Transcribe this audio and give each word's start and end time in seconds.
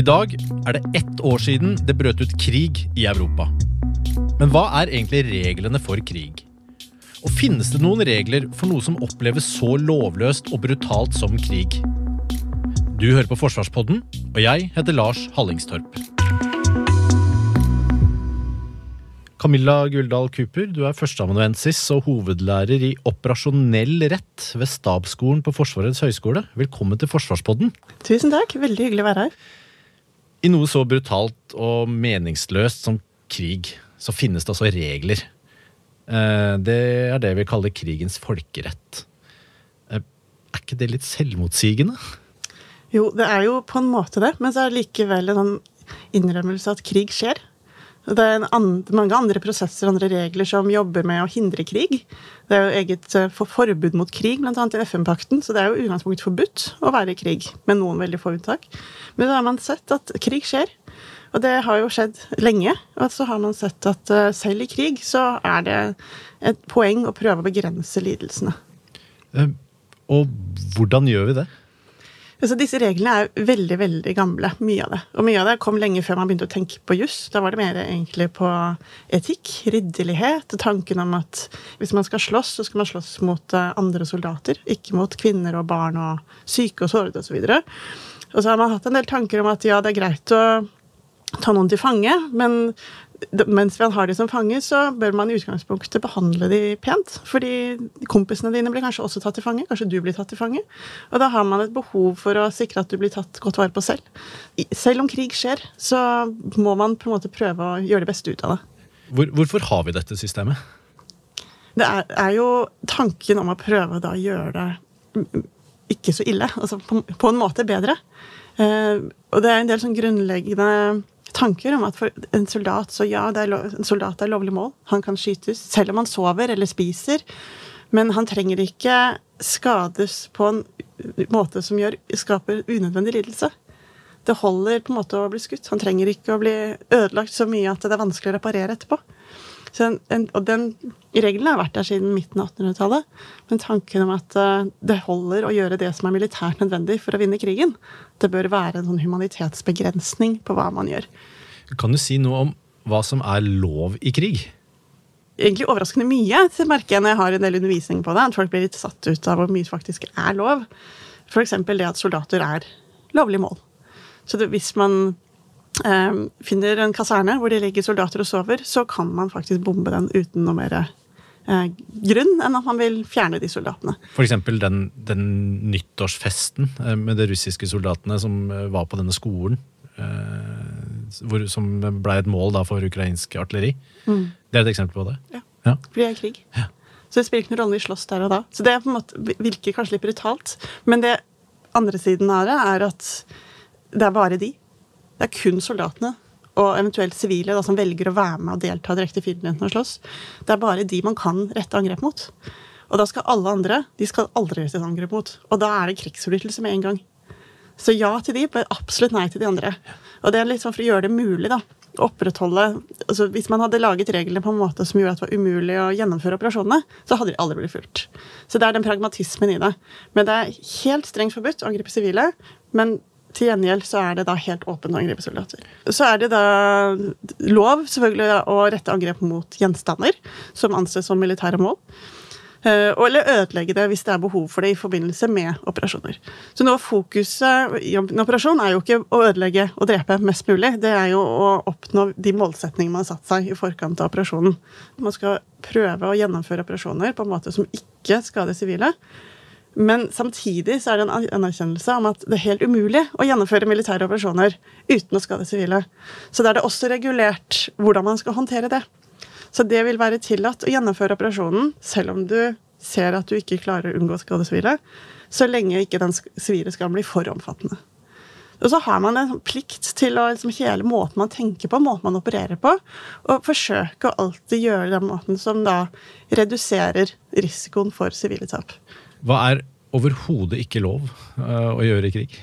I 0.00 0.04
dag 0.06 0.32
er 0.64 0.76
det 0.78 0.80
ett 0.96 1.18
år 1.28 1.42
siden 1.44 1.74
det 1.84 1.92
brøt 1.98 2.22
ut 2.22 2.30
krig 2.40 2.78
i 2.96 3.02
Europa. 3.10 3.50
Men 4.38 4.48
hva 4.48 4.62
er 4.78 4.88
egentlig 4.94 5.26
reglene 5.26 5.76
for 5.82 6.00
krig? 6.08 6.40
Og 7.20 7.28
finnes 7.36 7.68
det 7.74 7.82
noen 7.82 8.00
regler 8.08 8.46
for 8.56 8.70
noe 8.70 8.80
som 8.80 8.96
oppleves 9.04 9.44
så 9.58 9.74
lovløst 9.76 10.48
og 10.54 10.62
brutalt 10.64 11.18
som 11.18 11.36
krig? 11.44 11.82
Du 12.96 13.10
hører 13.10 13.28
på 13.28 13.36
Forsvarspodden, 13.42 14.00
og 14.30 14.40
jeg 14.40 14.70
heter 14.78 14.96
Lars 14.96 15.26
Hallingstorp. 15.36 16.00
Camilla 19.40 19.82
Guldal 19.92 20.32
Cooper, 20.32 20.72
du 20.72 20.86
er 20.88 20.96
førsteamanuensis 20.96 21.84
og 21.92 22.06
hovedlærer 22.08 22.88
i 22.88 22.94
operasjonell 23.04 23.98
rett 24.16 24.52
ved 24.56 24.68
Stabsskolen 24.78 25.44
på 25.44 25.52
Forsvarets 25.60 26.00
høgskole. 26.06 26.46
Velkommen 26.56 26.96
til 26.96 27.10
Forsvarspodden. 27.12 27.74
Tusen 28.00 28.32
takk. 28.32 28.56
Veldig 28.56 28.88
hyggelig 28.88 29.04
å 29.04 29.12
være 29.12 29.28
her. 29.28 29.42
I 30.42 30.48
noe 30.52 30.68
så 30.70 30.84
brutalt 30.88 31.54
og 31.54 31.90
meningsløst 31.92 32.86
som 32.86 32.98
krig, 33.30 33.74
så 34.00 34.14
finnes 34.16 34.46
det 34.46 34.54
også 34.54 34.70
regler. 34.72 35.20
Eh, 36.08 36.56
Det 36.58 36.78
er 37.14 37.18
det 37.22 37.34
vi 37.36 37.44
kaller 37.44 37.70
krigens 37.70 38.18
folkerett. 38.18 39.04
Eh, 39.90 40.00
Er 40.00 40.58
ikke 40.64 40.78
det 40.78 40.90
litt 40.90 41.02
selvmotsigende? 41.06 41.96
Jo, 42.92 43.10
det 43.14 43.26
er 43.26 43.44
jo 43.46 43.60
på 43.62 43.78
en 43.78 43.90
måte 43.92 44.18
det, 44.20 44.40
men 44.40 44.52
så 44.52 44.64
er 44.66 44.70
det 44.70 44.80
likevel 44.80 45.28
en 45.30 45.36
sånn 45.36 45.60
innrømmelse 46.16 46.70
at 46.72 46.82
krig 46.82 47.10
skjer. 47.14 47.38
Det 48.08 48.24
er 48.24 48.38
en 48.38 48.46
an 48.56 48.68
mange 48.96 49.14
andre 49.14 49.42
prosesser 49.44 49.86
og 49.86 49.94
andre 49.94 50.08
regler 50.08 50.48
som 50.48 50.70
jobber 50.72 51.04
med 51.06 51.20
å 51.22 51.28
hindre 51.30 51.66
krig. 51.68 52.00
Det 52.48 52.56
er 52.56 52.64
jo 52.64 52.80
eget 52.80 53.14
eh, 53.18 53.28
for 53.34 53.50
forbud 53.50 53.94
mot 53.98 54.10
krig, 54.10 54.40
bl.a. 54.40 54.64
i 54.72 54.82
FN-pakten, 54.86 55.42
så 55.44 55.54
det 55.54 55.62
er 55.62 55.68
jo 55.70 55.84
utgangspunktet 55.84 56.24
forbudt 56.24 56.64
å 56.80 56.92
være 56.94 57.12
i 57.12 57.18
krig, 57.20 57.50
med 57.68 57.78
noen 57.82 58.00
veldig 58.00 58.20
få 58.22 58.32
unntak. 58.38 58.66
Men 59.20 59.28
da 59.28 59.36
har 59.36 59.46
man 59.46 59.60
sett 59.62 59.92
at 59.94 60.14
krig 60.24 60.48
skjer, 60.48 60.72
og 61.36 61.44
det 61.44 61.52
har 61.66 61.82
jo 61.82 61.90
skjedd 61.92 62.18
lenge. 62.42 62.72
Og 62.98 63.12
så 63.14 63.28
har 63.28 63.38
man 63.42 63.54
sett 63.54 63.86
at 63.86 64.10
eh, 64.10 64.30
selv 64.34 64.64
i 64.64 64.70
krig 64.72 65.04
så 65.06 65.36
er 65.46 65.66
det 65.68 65.78
et 66.50 66.60
poeng 66.72 67.04
å 67.06 67.14
prøve 67.14 67.44
å 67.44 67.46
begrense 67.46 68.02
lidelsene. 68.02 68.56
Eh, 69.36 69.52
Og 70.10 70.26
hvordan 70.74 71.06
gjør 71.06 71.28
vi 71.28 71.34
det? 71.42 71.46
Altså, 72.40 72.56
disse 72.56 72.78
reglene 72.80 73.12
er 73.20 73.46
veldig 73.46 73.76
veldig 73.80 74.12
gamle, 74.16 74.50
mye 74.64 74.84
av 74.86 74.94
det. 74.94 75.00
Og 75.20 75.26
mye 75.26 75.40
av 75.42 75.50
det 75.50 75.58
kom 75.60 75.76
lenge 75.80 76.00
før 76.04 76.22
man 76.22 76.30
begynte 76.30 76.48
å 76.48 76.52
tenke 76.52 76.78
på 76.88 76.96
juss. 76.96 77.18
Da 77.34 77.42
var 77.44 77.52
det 77.52 77.60
mer 77.60 77.80
egentlig 77.82 78.30
på 78.38 78.48
etikk, 79.12 79.52
ridderlighet, 79.74 80.56
tanken 80.62 81.02
om 81.04 81.12
at 81.18 81.44
hvis 81.82 81.92
man 81.96 82.06
skal 82.06 82.22
slåss, 82.24 82.54
så 82.56 82.64
skal 82.64 82.80
man 82.80 82.88
slåss 82.88 83.12
mot 83.28 83.56
eh, 83.56 83.74
andre 83.80 84.08
soldater, 84.08 84.60
ikke 84.64 84.96
mot 84.96 85.16
kvinner 85.20 85.58
og 85.60 85.68
barn 85.68 86.00
og 86.00 86.40
syke 86.48 86.86
og 86.86 86.94
sårede 86.94 87.20
osv. 87.20 87.36
Og, 87.44 87.60
så 88.32 88.40
så 88.40 88.54
har 88.54 88.60
man 88.62 88.72
hatt 88.72 88.88
en 88.88 88.96
del 88.96 89.08
tanker 89.10 89.42
om 89.42 89.52
at 89.52 89.68
ja, 89.68 89.82
det 89.84 89.92
er 89.92 90.00
greit 90.00 90.32
å 90.32 90.42
ta 91.44 91.52
noen 91.54 91.68
til 91.70 91.78
fange, 91.78 92.14
men 92.32 92.72
mens 93.46 93.78
man 93.80 93.92
har 93.92 94.08
de 94.08 94.14
som 94.16 94.28
fange, 94.30 94.58
så 94.64 94.90
bør 94.96 95.14
man 95.16 95.30
i 95.30 95.36
utgangspunktet 95.38 96.02
behandle 96.02 96.48
de 96.50 96.60
pent. 96.80 97.18
Fordi 97.28 97.52
kompisene 98.10 98.52
dine 98.54 98.72
blir 98.72 98.84
kanskje 98.84 99.04
også 99.04 99.22
tatt 99.24 99.38
til 99.38 99.44
fange. 99.44 99.66
Kanskje 99.68 99.88
du 99.92 99.98
blir 100.02 100.16
tatt 100.16 100.30
til 100.32 100.40
fange. 100.40 100.62
Og 101.12 101.22
da 101.22 101.30
har 101.32 101.46
man 101.46 101.64
et 101.64 101.74
behov 101.74 102.18
for 102.22 102.38
å 102.40 102.48
sikre 102.54 102.84
at 102.84 102.90
du 102.90 102.98
blir 103.00 103.12
tatt 103.12 103.40
godt 103.44 103.60
vare 103.60 103.74
på 103.74 103.84
selv. 103.84 104.02
Selv 104.72 105.04
om 105.04 105.10
krig 105.10 105.36
skjer, 105.36 105.62
så 105.76 106.00
må 106.56 106.74
man 106.80 106.96
på 106.96 107.10
en 107.10 107.18
måte 107.18 107.32
prøve 107.32 107.66
å 107.66 107.78
gjøre 107.84 108.06
det 108.06 108.12
beste 108.12 108.34
ut 108.34 108.44
av 108.46 108.56
det. 108.56 108.60
Hvor, 109.10 109.32
hvorfor 109.36 109.66
har 109.70 109.86
vi 109.86 109.96
dette 109.96 110.18
systemet? 110.18 110.60
Det 111.78 111.86
er, 111.86 112.04
er 112.18 112.34
jo 112.34 112.48
tanken 112.90 113.40
om 113.42 113.52
å 113.52 113.58
prøve 113.58 114.00
å 114.00 114.18
gjøre 114.18 114.52
det 114.56 115.44
ikke 115.90 116.14
så 116.14 116.26
ille. 116.28 116.48
Altså 116.56 116.78
på, 116.82 117.02
på 117.02 117.30
en 117.30 117.40
måte 117.40 117.66
bedre. 117.68 117.96
Eh, 118.60 119.02
og 119.30 119.42
det 119.42 119.50
er 119.50 119.62
en 119.62 119.70
del 119.70 119.80
sånn 119.82 119.96
grunnleggende 119.96 120.68
tanker 121.36 121.76
om 121.76 121.84
at 121.88 121.98
for 121.98 122.12
en 122.36 122.46
soldat 122.50 122.92
så 122.94 123.06
ja, 123.08 123.26
er 123.30 123.50
lov, 123.50 123.72
en 123.78 123.86
soldat 123.86 124.22
er 124.22 124.30
lovlig 124.32 124.54
mål. 124.56 124.72
Han 124.92 125.02
kan 125.04 125.18
skytes 125.18 125.60
selv 125.72 125.94
om 125.94 126.02
han 126.02 126.10
sover 126.10 126.52
eller 126.52 126.68
spiser. 126.70 127.24
Men 127.90 128.12
han 128.14 128.28
trenger 128.28 128.60
ikke 128.62 128.96
skades 129.42 130.28
på 130.36 130.46
en 130.46 130.60
måte 131.32 131.62
som 131.64 131.80
gjør, 131.80 131.96
skaper 132.14 132.62
unødvendig 132.68 133.16
lidelse. 133.16 133.50
Det 134.26 134.36
holder 134.42 134.82
på 134.84 134.92
en 134.92 135.00
måte 135.00 135.18
å 135.18 135.30
bli 135.32 135.40
skutt. 135.42 135.70
Han 135.72 135.80
trenger 135.80 136.10
ikke 136.12 136.36
å 136.36 136.42
bli 136.42 136.54
ødelagt 136.92 137.34
så 137.34 137.48
mye 137.50 137.72
at 137.72 137.82
det 137.82 137.96
er 137.96 138.02
vanskelig 138.02 138.34
å 138.34 138.36
reparere 138.36 138.76
etterpå. 138.76 139.00
Så 139.70 139.86
en, 139.86 139.98
en, 140.10 140.26
og 140.34 140.46
den 140.48 140.70
regelen 141.14 141.46
har 141.46 141.58
vært 141.60 141.76
der 141.78 141.86
siden 141.86 142.14
midten 142.14 142.42
av 142.42 142.50
1800-tallet. 142.50 143.06
Men 143.50 143.62
tanken 143.62 144.04
om 144.06 144.12
at 144.14 144.36
eh, 144.38 144.70
det 144.86 145.00
holder 145.06 145.46
å 145.46 145.52
gjøre 145.54 145.78
det 145.80 145.90
som 145.96 146.08
er 146.08 146.16
militært 146.16 146.62
nødvendig 146.62 146.98
for 147.02 147.14
å 147.14 147.20
vinne 147.22 147.38
krigen, 147.40 147.76
det 148.22 148.32
bør 148.32 148.50
være 148.52 148.80
en 148.80 148.88
sånn 148.90 149.02
humanitetsbegrensning 149.02 150.40
på 150.46 150.56
hva 150.58 150.70
man 150.74 150.90
gjør. 150.90 151.06
Kan 151.78 151.94
du 151.94 152.00
si 152.02 152.18
noe 152.22 152.46
om 152.46 152.54
hva 152.90 153.02
som 153.06 153.22
er 153.22 153.44
lov 153.46 153.98
i 154.02 154.12
krig? 154.14 154.48
Egentlig 155.40 155.68
overraskende 155.70 156.08
mye 156.08 156.42
det 156.52 156.66
merker 156.68 156.96
jeg 156.96 157.04
når 157.04 157.14
jeg 157.14 157.20
har 157.22 157.36
en 157.36 157.46
del 157.46 157.58
undervisning 157.60 158.02
på 158.04 158.14
det. 158.16 158.26
At 158.26 158.36
folk 158.36 158.52
blir 158.52 158.66
litt 158.66 158.78
satt 158.78 159.06
ut 159.06 159.30
av 159.30 159.40
hvor 159.40 159.52
mye 159.52 159.68
faktisk 159.68 160.08
er 160.10 160.36
lov. 160.36 160.66
F.eks. 161.30 161.54
det 161.62 161.86
at 161.86 162.00
soldater 162.00 162.42
er 162.42 162.66
lovlig 163.16 163.40
mål. 163.42 163.56
Så 164.26 164.38
det, 164.40 164.50
hvis 164.52 164.74
man 164.78 165.14
finner 166.44 166.80
en 166.84 166.92
kaserne 166.96 167.38
hvor 167.40 167.50
det 167.52 167.60
ligger 167.64 167.82
soldater 167.86 168.22
og 168.24 168.28
sover, 168.28 168.62
så 168.64 168.84
kan 168.88 169.10
man 169.16 169.30
faktisk 169.32 169.62
bombe 169.66 169.90
den 169.94 170.08
uten 170.14 170.44
noe 170.44 170.54
mer 170.58 170.74
eh, 170.80 171.66
grunn 172.10 172.40
enn 172.44 172.58
at 172.58 172.66
man 172.66 172.78
vil 172.80 173.00
fjerne 173.08 173.40
de 173.42 173.48
soldatene. 173.50 173.96
For 174.14 174.26
eksempel 174.26 174.60
den, 174.62 174.90
den 175.08 175.22
nyttårsfesten 175.72 176.68
eh, 176.84 176.96
med 177.00 177.16
de 177.20 177.28
russiske 177.32 177.68
soldatene 177.70 178.18
som 178.22 178.42
eh, 178.50 178.66
var 178.72 178.86
på 178.90 179.00
denne 179.00 179.14
skolen. 179.16 179.58
eh, 179.96 181.22
Hvor, 181.26 181.46
som 181.50 181.70
ble 182.02 182.18
et 182.20 182.28
mål 182.30 182.52
da 182.54 182.62
for 182.68 182.84
ukrainsk 182.86 183.34
artilleri. 183.40 183.72
Det 184.06 184.58
er 184.58 184.62
et 184.66 184.70
eksempel 184.74 185.00
på 185.00 185.08
det. 185.10 185.16
Ja. 185.34 185.40
Ja. 185.66 185.74
Fordi 185.90 186.04
det 186.04 186.10
er 186.10 186.20
krig. 186.20 186.38
Ja. 186.56 186.68
Så 187.10 187.18
det 187.20 187.26
spiller 187.26 187.42
ikke 187.42 187.56
noen 187.56 187.64
rolle 187.64 187.78
vi 187.80 187.82
slåss 187.88 188.06
der 188.06 188.22
og 188.22 188.30
da. 188.30 188.44
Så 188.54 188.62
det 188.62 188.70
er 188.76 188.80
på 188.84 188.88
en 188.92 188.94
måte, 189.00 189.18
virker 189.42 189.74
kanskje 189.74 189.96
litt 189.96 190.04
brutalt. 190.04 190.54
Men 190.86 191.02
det 191.02 191.16
andre 191.74 191.98
siden 191.98 192.30
av 192.30 192.46
det 192.46 192.54
er 192.62 192.84
at 192.86 193.08
det 193.90 194.06
er 194.06 194.14
bare 194.14 194.38
de. 194.38 194.52
Det 195.20 195.28
er 195.28 195.36
kun 195.36 195.60
soldatene 195.60 196.14
og 196.60 196.72
eventuelt 196.74 197.14
sivile 197.16 197.54
da, 197.54 197.62
som 197.64 197.76
velger 197.78 198.08
å 198.10 198.16
være 198.16 198.40
med 198.40 198.56
og 198.56 198.64
delta 198.64 198.96
direkte 198.96 199.20
i 199.20 199.24
fiendtligheten 199.24 199.68
og 199.68 199.72
slåss. 199.74 199.92
Det 200.48 200.54
er 200.54 200.60
bare 200.60 200.86
de 200.88 201.00
man 201.04 201.16
kan 201.16 201.44
rette 201.56 201.76
angrep 201.78 202.02
mot. 202.04 202.24
Og 202.90 202.98
da 202.98 203.06
skal 203.06 203.26
alle 203.30 203.52
andre 203.54 203.82
de 204.00 204.08
skal 204.08 204.30
aldri 204.38 204.64
rette 204.64 204.80
et 204.80 204.86
angrep 204.86 205.12
mot. 205.14 205.32
Og 205.48 205.60
da 205.62 205.70
er 205.78 205.90
det 205.90 206.00
krigsforbrytelse 206.00 206.64
med 206.64 206.74
en 206.74 206.86
gang. 206.88 207.02
Så 207.80 207.94
ja 207.96 208.10
til 208.24 208.36
de, 208.36 208.46
men 208.52 208.72
absolutt 208.74 209.14
nei 209.16 209.26
til 209.32 209.40
de 209.40 209.48
andre. 209.48 209.74
Og 210.24 210.32
det 210.34 210.40
er 210.40 210.48
litt 210.48 210.64
sånn 210.64 210.74
for 210.74 210.84
å 210.84 210.88
gjøre 210.88 211.06
det 211.06 211.14
mulig, 211.14 211.48
da. 211.52 211.60
Å 211.98 212.06
opprettholde 212.06 212.64
altså 213.08 213.26
Hvis 213.34 213.48
man 213.50 213.64
hadde 213.64 213.80
laget 213.80 214.12
reglene 214.14 214.42
på 214.44 214.52
en 214.52 214.60
måte 214.60 214.84
som 214.86 215.00
gjorde 215.00 215.16
at 215.16 215.22
det 215.22 215.26
var 215.26 215.40
umulig 215.40 215.78
å 215.80 215.88
gjennomføre 215.96 216.36
operasjonene, 216.38 216.84
så 217.08 217.18
hadde 217.18 217.32
de 217.32 217.40
aldri 217.42 217.62
blitt 217.62 217.72
fulgt. 217.72 218.04
Så 218.50 218.60
det 218.60 218.68
er 218.68 218.76
den 218.76 218.86
pragmatismen 218.86 219.54
i 219.54 219.60
det. 219.62 219.72
Men 220.18 220.28
det 220.28 220.36
er 220.36 220.52
helt 220.84 221.08
strengt 221.08 221.34
forbudt 221.34 221.64
å 221.64 221.70
angripe 221.70 221.92
sivile. 221.92 222.30
Men 222.76 222.98
til 223.36 223.50
gjengjeld 223.50 223.84
så 223.86 224.00
er 224.02 224.20
det 224.20 224.26
da 224.28 224.36
helt 224.38 224.64
åpent 224.70 224.94
å 224.94 225.00
angripe 225.00 225.24
soldater. 225.24 225.62
Så 225.86 226.06
er 226.08 226.22
det 226.22 226.30
da 226.32 226.44
lov 227.50 227.84
selvfølgelig 227.90 228.40
å 228.50 228.56
rette 228.72 228.94
angrep 228.94 229.20
mot 229.24 229.60
gjenstander 229.60 230.16
som 230.52 230.74
anses 230.78 231.06
som 231.06 231.20
militære 231.20 231.60
mål. 231.62 231.78
Eh, 232.62 232.92
Eller 232.92 233.24
ødelegge 233.40 233.72
det 233.76 233.86
hvis 233.88 234.02
det 234.04 234.12
er 234.12 234.20
behov 234.20 234.50
for 234.52 234.60
det 234.64 234.74
i 234.74 234.76
forbindelse 234.78 235.28
med 235.32 235.62
operasjoner. 235.70 236.18
Så 236.52 236.66
nå 236.66 236.74
fokuset 236.82 237.78
i 237.80 237.94
en 237.96 238.20
operasjon 238.20 238.60
er 238.60 238.74
jo 238.74 238.82
ikke 238.82 239.00
å 239.08 239.22
ødelegge 239.30 239.70
og 239.76 239.88
drepe 239.88 240.18
mest 240.20 240.48
mulig. 240.50 240.74
Det 240.82 240.92
er 240.92 241.14
jo 241.14 241.22
å 241.22 241.50
oppnå 241.70 242.10
de 242.20 242.34
målsetningene 242.36 242.92
man 242.92 243.06
har 243.06 243.14
satt 243.14 243.32
seg 243.32 243.48
i 243.48 243.56
forkant 243.56 244.02
av 244.02 244.10
operasjonen. 244.10 244.58
Man 245.00 245.16
skal 245.16 245.40
prøve 245.64 246.10
å 246.10 246.18
gjennomføre 246.18 246.66
operasjoner 246.66 247.16
på 247.16 247.24
en 247.24 247.32
måte 247.32 247.54
som 247.54 247.68
ikke 247.72 248.20
skader 248.26 248.56
sivile. 248.56 248.92
Men 249.78 250.08
samtidig 250.12 250.80
så 250.82 250.92
er 250.92 251.00
det 251.00 251.06
en 251.06 251.28
anerkjennelse 251.38 251.94
om 252.00 252.08
at 252.10 252.24
det 252.26 252.36
er 252.36 252.46
helt 252.48 252.64
umulig 252.66 253.04
å 253.14 253.26
gjennomføre 253.26 253.68
militære 253.70 254.08
operasjoner 254.08 254.56
uten 254.90 255.18
å 255.18 255.22
skade 255.22 255.46
sivile. 255.46 255.84
Så 256.34 256.42
da 256.42 256.50
er 256.50 256.58
det 256.58 256.64
også 256.66 256.90
regulert 256.90 257.68
hvordan 257.78 258.08
man 258.08 258.18
skal 258.18 258.34
håndtere 258.38 258.70
det. 258.72 258.82
Så 259.54 259.66
det 259.66 259.84
vil 259.86 260.00
være 260.00 260.18
tillatt 260.22 260.66
å 260.66 260.72
gjennomføre 260.72 261.14
operasjonen 261.18 261.72
selv 261.82 262.14
om 262.14 262.26
du 262.30 262.54
ser 262.82 263.14
at 263.14 263.30
du 263.30 263.36
ikke 263.38 263.60
klarer 263.62 263.92
å 263.92 264.00
unngå 264.00 264.18
skade 264.18 264.46
sivile, 264.48 264.78
så 265.30 265.46
lenge 265.46 265.82
ikke 265.84 266.00
den 266.02 266.14
sivile 266.14 266.72
skal 266.74 266.90
bli 266.90 267.04
for 267.06 267.28
omfattende. 267.30 267.78
Og 268.60 268.68
så 268.72 268.80
har 268.84 268.98
man 269.00 269.16
en 269.16 269.30
sånn 269.30 269.44
plikt 269.44 269.94
til 269.96 270.18
å 270.20 270.26
liksom, 270.32 270.52
hele 270.58 270.84
måten 270.84 271.20
man 271.22 271.30
tenker 271.32 271.70
på, 271.72 271.80
måten 271.80 272.10
man 272.10 272.18
opererer 272.18 272.60
på, 272.60 272.74
og 273.24 273.46
forsøke 273.46 274.10
å 274.10 274.26
alltid 274.26 274.66
gjøre 274.66 274.90
den 274.92 275.06
måten 275.08 275.40
som 275.40 275.62
da 275.64 275.86
reduserer 276.36 277.14
risikoen 277.36 277.92
for 277.94 278.12
sivile 278.16 278.48
tap. 278.50 278.74
Hva 279.26 279.42
er 279.50 279.64
overhodet 279.96 280.62
ikke 280.62 280.82
lov 280.84 281.10
uh, 281.40 281.74
å 281.74 281.84
gjøre 281.84 282.08
i 282.08 282.14
krig? 282.14 282.40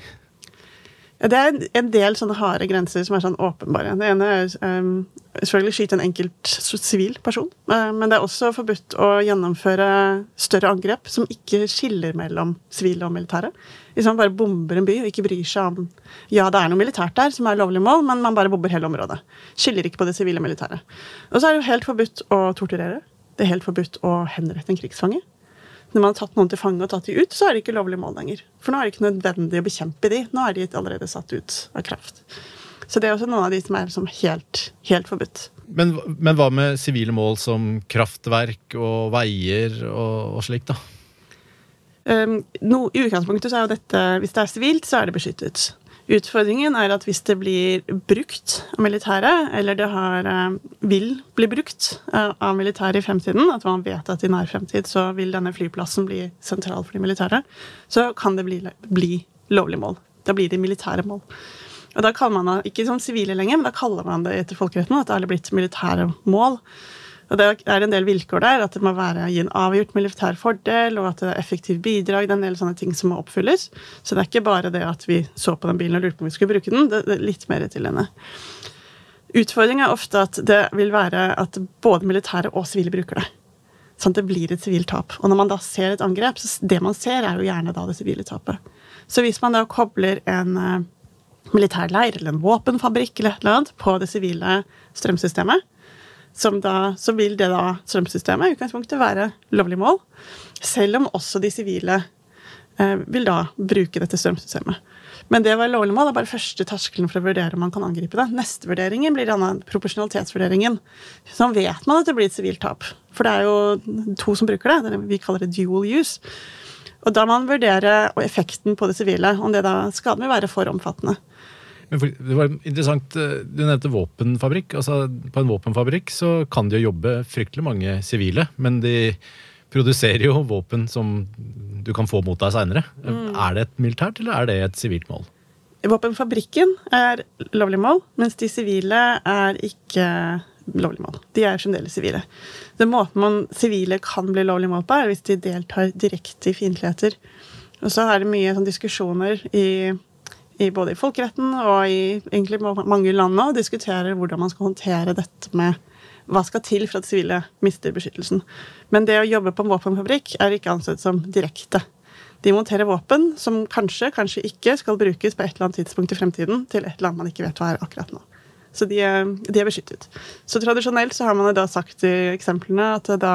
Ja, 1.18 1.26
det 1.32 1.38
er 1.38 1.56
en 1.80 1.88
del 1.90 2.14
sånne 2.14 2.36
harde 2.38 2.68
grenser 2.70 3.02
som 3.02 3.16
er 3.16 3.22
sånn 3.24 3.38
åpenbare. 3.42 3.96
Det 3.98 4.06
ene 4.06 4.26
er 4.36 4.52
um, 4.62 4.90
selvfølgelig 5.40 5.74
skyte 5.74 5.96
en 5.96 6.04
enkelt 6.04 6.50
sivil 6.78 7.16
person. 7.26 7.48
Uh, 7.66 7.90
men 7.96 8.06
det 8.06 8.18
er 8.18 8.26
også 8.26 8.52
forbudt 8.54 8.94
å 9.02 9.08
gjennomføre 9.26 9.88
større 10.38 10.70
angrep 10.70 11.10
som 11.10 11.26
ikke 11.32 11.64
skiller 11.70 12.14
mellom 12.18 12.54
sivile 12.70 13.08
og 13.08 13.16
militære. 13.16 13.50
Hvis 13.96 14.06
man 14.06 14.20
bare 14.20 14.34
bomber 14.38 14.78
en 14.78 14.86
by 14.86 15.00
og 15.00 15.08
ikke 15.10 15.24
bryr 15.26 15.42
seg 15.48 15.80
om 15.80 15.88
Ja, 16.30 16.46
det 16.54 16.60
er 16.60 16.70
noe 16.70 16.78
militært 16.78 17.16
der 17.18 17.34
som 17.34 17.50
er 17.50 17.58
lovlig 17.58 17.82
mål, 17.82 18.04
men 18.06 18.22
man 18.22 18.38
bare 18.38 18.52
bomber 18.52 18.70
hele 18.70 18.86
området. 18.86 19.18
Skiller 19.58 19.88
ikke 19.88 20.04
på 20.04 20.06
det 20.06 20.14
sivile 20.14 20.38
og 20.38 20.46
militære. 20.46 20.78
Og 21.32 21.40
så 21.40 21.48
er 21.48 21.56
det 21.56 21.64
jo 21.64 21.70
helt 21.72 21.88
forbudt 21.88 22.22
å 22.30 22.40
torturere. 22.54 23.02
Det 23.34 23.46
er 23.46 23.56
helt 23.56 23.66
forbudt 23.66 23.98
å 24.06 24.20
henrette 24.36 24.70
en 24.70 24.78
krigsfange 24.78 25.24
når 25.92 26.02
man 26.02 26.10
har 26.10 26.18
tatt 26.18 26.36
noen 26.36 26.50
til 26.52 26.60
fange 26.60 26.84
og 26.84 26.90
tatt 26.92 27.08
de 27.08 27.16
ut, 27.16 27.32
så 27.32 27.48
er 27.48 27.56
det 27.56 27.62
ikke 27.62 27.76
lovlig 27.76 27.98
mål 28.00 28.18
lenger. 28.18 28.42
For 28.60 28.74
nå 28.74 28.80
er 28.80 28.88
det 28.88 28.94
ikke 28.94 29.06
nødvendig 29.06 29.62
å 29.62 29.66
bekjempe 29.68 30.10
de. 30.12 30.22
Nå 30.36 30.44
er 30.44 30.56
de 30.56 30.66
allerede 30.76 31.08
satt 31.08 31.32
ut 31.32 31.56
av 31.72 31.86
kraft. 31.86 32.20
Så 32.88 33.00
det 33.00 33.08
er 33.08 33.16
også 33.16 33.28
noen 33.28 33.46
av 33.46 33.52
de 33.52 33.60
som 33.64 33.76
er 33.76 33.90
som 33.92 34.08
helt, 34.08 34.68
helt 34.88 35.08
forbudt. 35.08 35.48
Men, 35.68 35.96
men, 36.16 36.36
hva 36.36 36.48
med 36.52 36.78
sivile 36.80 37.12
mål 37.12 37.36
som 37.40 37.66
kraftverk 37.92 38.76
og 38.80 39.10
veier 39.12 39.74
og, 39.88 40.38
og 40.38 40.44
slikt, 40.46 40.72
da? 40.72 40.78
Um, 42.08 42.38
no, 42.64 42.86
I 42.96 43.04
utgangspunktet 43.04 43.52
så 43.52 43.58
er 43.58 43.66
jo 43.66 43.74
dette 43.74 44.00
Hvis 44.22 44.32
det 44.32 44.40
er 44.40 44.48
sivilt, 44.48 44.86
så 44.88 45.02
er 45.02 45.08
det 45.08 45.16
beskyttet. 45.18 45.66
Utfordringen 46.08 46.72
er 46.78 46.92
at 46.94 47.04
hvis 47.04 47.20
det 47.28 47.34
blir 47.36 47.82
brukt 48.08 48.62
av 48.72 48.80
militæret, 48.80 49.50
eller 49.58 49.76
det 49.76 49.88
har, 49.92 50.24
eh, 50.24 50.56
vil 50.80 51.20
bli 51.36 51.48
brukt 51.52 52.00
eh, 52.14 52.32
av 52.40 52.56
militæret 52.56 52.96
i 52.96 53.04
fremtiden, 53.04 53.52
at 53.52 53.66
man 53.68 53.84
vet 53.84 54.08
at 54.08 54.24
i 54.24 54.30
nær 54.32 54.48
fremtid 54.48 54.88
så 54.88 55.10
vil 55.18 55.34
denne 55.34 55.52
flyplassen 55.52 56.08
bli 56.08 56.30
sentral 56.40 56.80
for 56.84 56.96
de 56.96 57.04
militære, 57.04 57.42
så 57.92 58.14
kan 58.16 58.36
det 58.36 58.46
bli, 58.48 58.62
bli 58.88 59.26
lovlig 59.52 59.78
mål. 59.78 59.98
Da 60.24 60.32
blir 60.32 60.48
det 60.48 60.60
militære 60.60 61.04
mål. 61.04 61.20
Og 61.96 62.04
da 62.04 62.12
kaller 62.16 62.40
man 62.40 62.48
det 62.62 62.72
ikke 62.72 62.86
som 62.88 63.00
sivile 63.02 63.36
lenger, 63.36 63.58
men 63.58 63.68
da 63.68 63.74
kaller 63.76 64.06
man 64.06 64.24
det 64.24 64.32
etter 64.38 64.56
folkeretten 64.56 64.96
at 64.96 65.10
det 65.10 65.16
er 65.16 65.28
blitt 65.28 65.52
militære 65.52 66.08
mål. 66.24 66.56
Og 67.28 67.36
Det 67.36 67.46
er 67.68 67.84
en 67.84 67.92
del 67.92 68.06
vilkår 68.08 68.40
der, 68.40 68.62
at 68.64 68.72
det 68.72 68.82
må 68.84 68.94
være, 68.96 69.26
gi 69.28 69.42
en 69.42 69.52
avgjort 69.56 69.92
militær 69.96 70.38
fordel, 70.40 70.96
og 71.00 71.10
at 71.10 71.20
det 71.20 71.28
er 71.28 71.40
effektivt 71.42 71.82
bidrag. 71.84 72.28
Det 72.28 72.32
er 72.32 72.38
en 72.38 72.46
del 72.46 72.56
sånne 72.56 72.78
ting 72.78 72.94
som 72.96 73.12
må 73.12 73.18
oppfylles. 73.20 73.68
Så 74.00 74.16
det 74.16 74.22
er 74.22 74.30
ikke 74.30 74.46
bare 74.46 74.72
det 74.72 74.84
at 74.86 75.04
vi 75.08 75.20
så 75.36 75.56
på 75.56 75.68
den 75.68 75.80
bilen 75.80 75.98
og 75.98 76.06
lurte 76.06 76.16
på 76.16 76.24
om 76.24 76.30
vi 76.30 76.36
skulle 76.36 76.56
bruke 76.56 76.72
den. 76.72 76.88
Det, 76.88 77.04
er 77.04 77.20
litt 77.20 77.44
mer 77.52 77.66
til 77.68 77.88
henne. 77.90 78.08
Utfordringen 79.36 79.84
er 79.84 79.92
ofte 79.92 80.24
at 80.24 80.40
det 80.48 80.62
vil 80.78 80.94
være 80.94 81.34
at 81.36 81.60
både 81.84 82.08
militære 82.08 82.54
og 82.56 82.64
sivile 82.68 82.94
bruker 82.94 83.20
det. 83.20 83.28
Sånn 84.00 84.14
at 84.14 84.22
det 84.22 84.28
blir 84.30 84.52
et 84.54 84.64
sivilt 84.64 84.88
tap. 84.88 85.18
Og 85.20 85.28
når 85.28 85.42
man 85.42 85.50
da 85.50 85.58
ser 85.60 85.92
et 85.92 86.04
angrep, 86.04 86.40
så 86.40 86.64
det 86.70 86.78
man 86.80 86.96
ser, 86.96 87.26
er 87.26 87.36
jo 87.36 87.44
gjerne 87.44 87.74
da 87.76 87.84
det 87.88 87.98
sivile 87.98 88.24
tapet. 88.24 88.62
Så 89.10 89.24
hvis 89.24 89.42
man 89.42 89.56
da 89.56 89.66
kobler 89.68 90.22
en 90.28 90.56
uh, 90.56 90.78
militærleir 91.52 92.16
eller 92.16 92.32
en 92.32 92.40
våpenfabrikk 92.40 93.18
eller 93.18 93.34
et 93.34 93.44
eller 93.44 93.58
annet 93.58 93.74
på 93.80 93.96
det 94.00 94.08
sivile 94.08 94.62
strømsystemet, 94.96 95.66
da, 96.62 96.76
så 96.98 97.14
vil 97.18 97.36
det 97.38 97.50
da 97.52 97.78
strømsystemet 97.84 98.52
i 98.52 98.56
utgangspunktet 98.56 99.00
være 99.00 99.30
lovlig 99.56 99.78
mål. 99.80 99.98
Selv 100.60 101.00
om 101.00 101.08
også 101.14 101.40
de 101.42 101.50
sivile 101.52 102.00
eh, 102.78 102.96
vil 103.06 103.26
da 103.28 103.48
bruke 103.56 104.02
dette 104.02 104.20
strømsystemet. 104.20 104.78
Men 105.28 105.44
det 105.44 105.52
å 105.54 105.58
være 105.60 105.74
lovlig 105.74 105.92
mål 105.96 106.10
er 106.10 106.16
bare 106.16 106.30
første 106.30 106.64
terskelen 106.68 107.10
for 107.10 107.20
å 107.20 107.26
vurdere 107.26 107.56
om 107.56 107.60
man 107.66 107.72
kan 107.74 107.84
angripe 107.84 108.16
det. 108.16 108.30
Neste 108.36 108.70
vurderingen 108.70 109.16
blir 109.16 109.28
denne 109.28 109.58
proporsjonalitetsvurderingen. 109.68 110.78
Sånn 111.28 111.56
vet 111.56 111.84
man 111.88 112.00
at 112.00 112.08
det 112.08 112.14
blir 112.16 112.30
et 112.30 112.36
sivilt 112.36 112.62
tap. 112.64 112.86
For 113.12 113.28
det 113.28 113.34
er 113.34 113.48
jo 113.48 114.14
to 114.20 114.36
som 114.38 114.48
bruker 114.48 114.72
det. 114.86 115.02
Vi 115.10 115.20
kaller 115.20 115.44
det 115.44 115.52
dual 115.58 115.84
use. 115.84 116.22
Og 117.06 117.14
da 117.14 117.26
må 117.26 117.36
man 117.36 117.48
vurdere 117.50 118.10
effekten 118.24 118.76
på 118.78 118.88
det 118.88 118.96
sivile, 118.98 119.36
om 119.38 119.52
det 119.54 119.62
da 119.66 119.90
skaden 119.94 120.24
vil 120.24 120.32
være 120.32 120.50
for 120.50 120.70
omfattende. 120.70 121.18
Men 121.88 122.00
det 122.00 122.36
var 122.36 122.50
interessant, 122.68 123.16
eh, 123.16 123.40
Du 123.44 123.64
nevnte 123.64 123.88
våpenfabrikk. 123.92 124.74
altså 124.74 125.08
På 125.32 125.40
en 125.40 125.48
våpenfabrikk 125.48 126.10
så 126.10 126.46
kan 126.50 126.68
det 126.68 126.80
jo 126.80 126.90
jobbe 126.90 127.24
fryktelig 127.24 127.64
mange 127.64 128.02
sivile, 128.02 128.48
men 128.56 128.80
de 128.80 129.16
produserer 129.72 130.24
jo 130.24 130.42
våpen 130.48 130.88
som 130.88 131.26
du 131.84 131.92
kan 131.92 132.08
få 132.08 132.22
mot 132.24 132.38
deg 132.40 132.52
seinere. 132.52 132.84
Mm. 133.04 133.34
Er 133.36 133.54
det 133.54 133.66
et 133.66 133.80
militært, 133.80 134.20
eller 134.20 134.32
er 134.32 134.46
det 134.46 134.56
et 134.64 134.76
sivilt 134.80 135.08
mål? 135.08 135.26
Våpenfabrikken 135.88 136.74
er 136.92 137.22
lovlig 137.54 137.78
mål, 137.78 138.00
mens 138.18 138.34
de 138.40 138.48
sivile 138.50 139.02
er 139.24 139.60
ikke 139.62 140.06
lovlig 140.74 141.04
mål. 141.04 141.20
De 141.36 141.44
er 141.48 141.60
fremdeles 141.60 141.94
sivile. 141.94 142.24
Den 142.80 142.90
måten 142.92 143.22
man 143.22 143.38
sivile 143.54 144.00
kan 144.02 144.32
bli 144.32 144.44
lovlig 144.44 144.70
mål 144.72 144.84
på, 144.88 144.96
er 144.96 145.12
hvis 145.12 145.24
de 145.28 145.38
deltar 145.40 145.92
direkte 145.94 146.50
i 146.50 146.56
fiendtligheter. 146.56 147.16
Og 147.78 147.92
så 147.94 148.08
er 148.10 148.22
det 148.22 148.32
mye 148.32 148.54
sånn 148.56 148.66
diskusjoner 148.66 149.44
i 149.54 149.94
i 150.58 150.70
både 150.74 150.94
i 150.94 150.98
folkeretten 150.98 151.52
og 151.54 151.90
i 151.90 152.00
egentlig 152.32 152.58
mange 152.62 153.12
land 153.14 153.36
nå 153.38 153.50
diskuterer 153.56 154.16
hvordan 154.18 154.42
man 154.42 154.50
skal 154.52 154.70
håndtere 154.70 155.14
dette 155.16 155.52
med 155.56 155.78
hva 156.28 156.42
skal 156.44 156.62
til 156.64 156.84
for 156.88 157.00
at 157.00 157.08
sivile 157.08 157.40
mister 157.64 157.94
beskyttelsen. 157.94 158.42
Men 158.92 159.06
det 159.08 159.20
å 159.20 159.28
jobbe 159.28 159.54
på 159.56 159.64
en 159.64 159.70
våpenfabrikk 159.72 160.34
er 160.42 160.56
ikke 160.56 160.74
ansett 160.74 161.00
som 161.00 161.22
direkte. 161.24 161.80
De 162.44 162.52
monterer 162.54 162.86
våpen 162.86 163.32
som 163.40 163.62
kanskje, 163.70 164.10
kanskje 164.14 164.44
ikke 164.46 164.76
skal 164.78 164.98
brukes 165.00 165.34
på 165.34 165.44
et 165.44 165.54
eller 165.56 165.68
annet 165.68 165.80
tidspunkt 165.80 166.12
i 166.12 166.18
fremtiden 166.18 166.66
til 166.70 166.86
et 166.86 167.00
annet 167.00 167.18
man 167.18 167.30
ikke 167.30 167.46
vet 167.46 167.62
hva 167.62 167.72
er 167.72 167.80
akkurat 167.82 168.12
nå. 168.14 168.20
Så 168.76 168.86
de 168.86 169.00
er, 169.02 169.24
de 169.24 169.58
er 169.58 169.66
beskyttet. 169.66 170.06
Så 170.46 170.60
tradisjonelt 170.62 171.16
så 171.16 171.26
har 171.26 171.38
man 171.38 171.54
da 171.56 171.64
sagt 171.70 172.04
i 172.06 172.12
eksemplene 172.34 172.92
at 172.98 173.08
da 173.22 173.34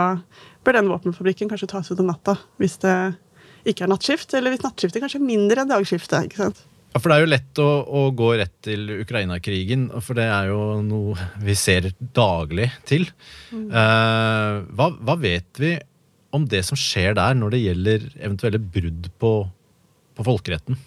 bør 0.64 0.78
den 0.78 0.92
våpenfabrikken 0.92 1.50
kanskje 1.52 1.72
tas 1.74 1.90
ut 1.92 2.00
om 2.00 2.12
natta 2.12 2.38
hvis 2.62 2.78
det 2.84 2.96
ikke 3.68 3.88
er 3.88 3.92
nattskift, 3.92 4.36
eller 4.38 4.54
hvis 4.54 4.64
nattskiftet 4.64 5.04
kanskje 5.04 5.20
er 5.20 5.26
mindre 5.26 5.64
enn 5.64 5.72
dagskiftet. 5.72 6.30
ikke 6.30 6.46
sant? 6.46 6.64
Ja, 6.94 7.02
For 7.02 7.10
det 7.10 7.16
er 7.16 7.24
jo 7.24 7.32
lett 7.32 7.62
å, 7.62 7.70
å 7.90 8.02
gå 8.14 8.28
rett 8.38 8.54
til 8.66 8.86
Ukraina-krigen, 9.02 9.88
for 10.06 10.20
det 10.20 10.28
er 10.30 10.52
jo 10.52 10.60
noe 10.86 11.28
vi 11.42 11.56
ser 11.58 11.90
daglig 12.14 12.70
til. 12.86 13.08
Mm. 13.50 13.66
Eh, 13.66 14.60
hva, 14.78 14.92
hva, 15.02 15.18
vet 15.18 15.62
vi 15.62 15.74
om 16.34 16.46
det 16.50 16.62
som 16.68 16.78
skjer 16.78 17.18
der 17.18 17.34
når 17.38 17.56
det 17.56 17.64
gjelder 17.64 18.06
eventuelle 18.20 18.62
brudd 18.62 19.10
på, 19.22 19.34
på 20.14 20.28
folkeretten? 20.30 20.78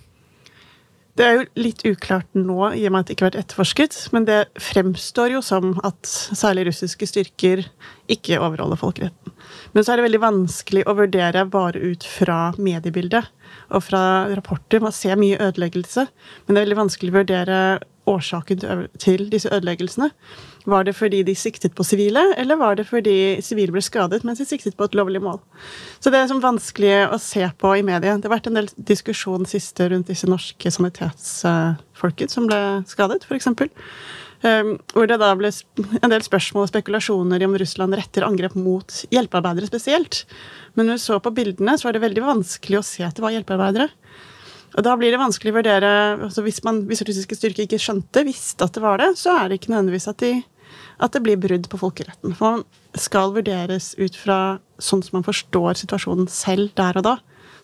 Det 1.17 1.25
er 1.25 1.39
jo 1.39 1.45
litt 1.57 1.81
uklart 1.89 2.29
nå, 2.37 2.59
i 2.77 2.83
og 2.85 2.93
med 2.93 3.03
at 3.03 3.09
det 3.09 3.15
ikke 3.17 3.25
har 3.25 3.31
vært 3.31 3.47
etterforsket. 3.47 3.95
Men 4.13 4.27
det 4.29 4.41
fremstår 4.61 5.33
jo 5.33 5.41
som 5.45 5.73
at 5.87 6.05
særlig 6.07 6.67
russiske 6.69 7.09
styrker 7.09 7.65
ikke 8.13 8.37
overholder 8.37 8.81
folkeretten. 8.81 9.33
Men 9.73 9.85
så 9.85 9.95
er 9.95 10.01
det 10.01 10.07
veldig 10.11 10.23
vanskelig 10.27 10.85
å 10.85 10.97
vurdere 10.99 11.47
bare 11.49 11.81
ut 11.81 12.05
fra 12.05 12.51
mediebildet 12.61 13.33
og 13.73 13.87
fra 13.87 14.03
rapporter. 14.37 14.85
Man 14.85 14.95
ser 14.95 15.17
mye 15.21 15.41
ødeleggelse, 15.41 16.05
men 16.45 16.53
det 16.53 16.61
er 16.61 16.67
veldig 16.69 16.83
vanskelig 16.85 17.15
å 17.15 17.19
vurdere 17.21 17.61
årsaken 18.07 18.63
til 19.03 19.27
disse 19.33 19.51
ødeleggelsene. 19.53 20.11
Var 20.67 20.87
det 20.87 20.97
fordi 20.99 21.23
de 21.27 21.35
siktet 21.39 21.75
på 21.79 21.85
sivile, 21.87 22.23
eller 22.37 22.59
var 22.59 22.79
det 22.79 22.89
fordi 22.89 23.39
sivile 23.45 23.75
ble 23.75 23.83
skadet 23.85 24.25
mens 24.27 24.43
de 24.43 24.49
siktet 24.49 24.77
på 24.79 24.89
et 24.89 24.97
lovlig 24.99 25.23
mål? 25.23 25.39
Så 26.03 26.11
det 26.11 26.21
er 26.21 26.31
sånn 26.31 26.43
vanskelig 26.43 26.95
å 27.15 27.21
se 27.23 27.47
på 27.59 27.75
i 27.79 27.85
media. 27.87 28.17
Det 28.19 28.27
har 28.27 28.37
vært 28.39 28.51
en 28.51 28.59
del 28.59 28.71
diskusjon 28.77 29.47
siste 29.49 29.89
rundt 29.93 30.11
disse 30.11 30.29
norske 30.31 30.73
sanitetsfolket 30.75 32.35
som 32.35 32.49
ble 32.51 32.63
skadet, 32.91 33.27
f.eks. 33.27 33.53
Um, 34.45 34.75
hvor 34.93 35.09
det 35.09 35.17
da 35.23 35.31
ble 35.39 35.49
en 35.49 36.13
del 36.13 36.23
spørsmål 36.23 36.67
og 36.67 36.71
spekulasjoner 36.71 37.41
i 37.41 37.47
om 37.49 37.55
Russland 37.57 37.97
retter 37.97 38.27
angrep 38.27 38.55
mot 38.59 38.99
hjelpearbeidere 39.15 39.71
spesielt. 39.71 40.25
Men 40.77 40.91
når 40.91 40.99
vi 40.99 41.05
så 41.07 41.17
på 41.25 41.33
bildene, 41.39 41.79
så 41.79 41.89
var 41.89 41.97
det 41.97 42.03
veldig 42.05 42.27
vanskelig 42.27 42.79
å 42.79 42.85
se 42.85 43.07
at 43.07 43.17
det 43.17 43.25
var 43.25 43.33
hjelpearbeidere. 43.33 43.89
Og 44.77 44.85
da 44.85 44.93
blir 45.01 45.15
det 45.15 45.21
vanskelig 45.21 45.55
å 45.55 45.57
vurdere 45.57 45.93
altså 46.29 46.45
Hvis, 46.45 46.61
man, 46.67 46.83
hvis 46.89 47.05
russiske 47.07 47.39
styrker 47.39 47.65
ikke 47.65 47.81
skjønte, 47.81 48.27
visste 48.29 48.67
at 48.67 48.77
det 48.77 48.85
var 48.85 49.01
det, 49.01 49.15
så 49.21 49.37
er 49.39 49.49
det 49.49 49.61
ikke 49.61 49.73
nødvendigvis 49.73 50.11
at, 50.13 50.21
de, 50.21 50.43
at 51.05 51.17
det 51.17 51.23
blir 51.25 51.41
brudd 51.41 51.69
på 51.73 51.81
folkeretten. 51.81 52.35
For 52.37 52.59
man 52.59 52.67
skal 53.01 53.33
vurderes 53.37 53.95
ut 53.97 54.19
fra 54.19 54.59
sånn 54.83 55.05
som 55.05 55.19
man 55.19 55.27
forstår 55.27 55.81
situasjonen 55.81 56.29
selv 56.33 56.75
der 56.77 57.01
og 57.01 57.09
da. 57.09 57.17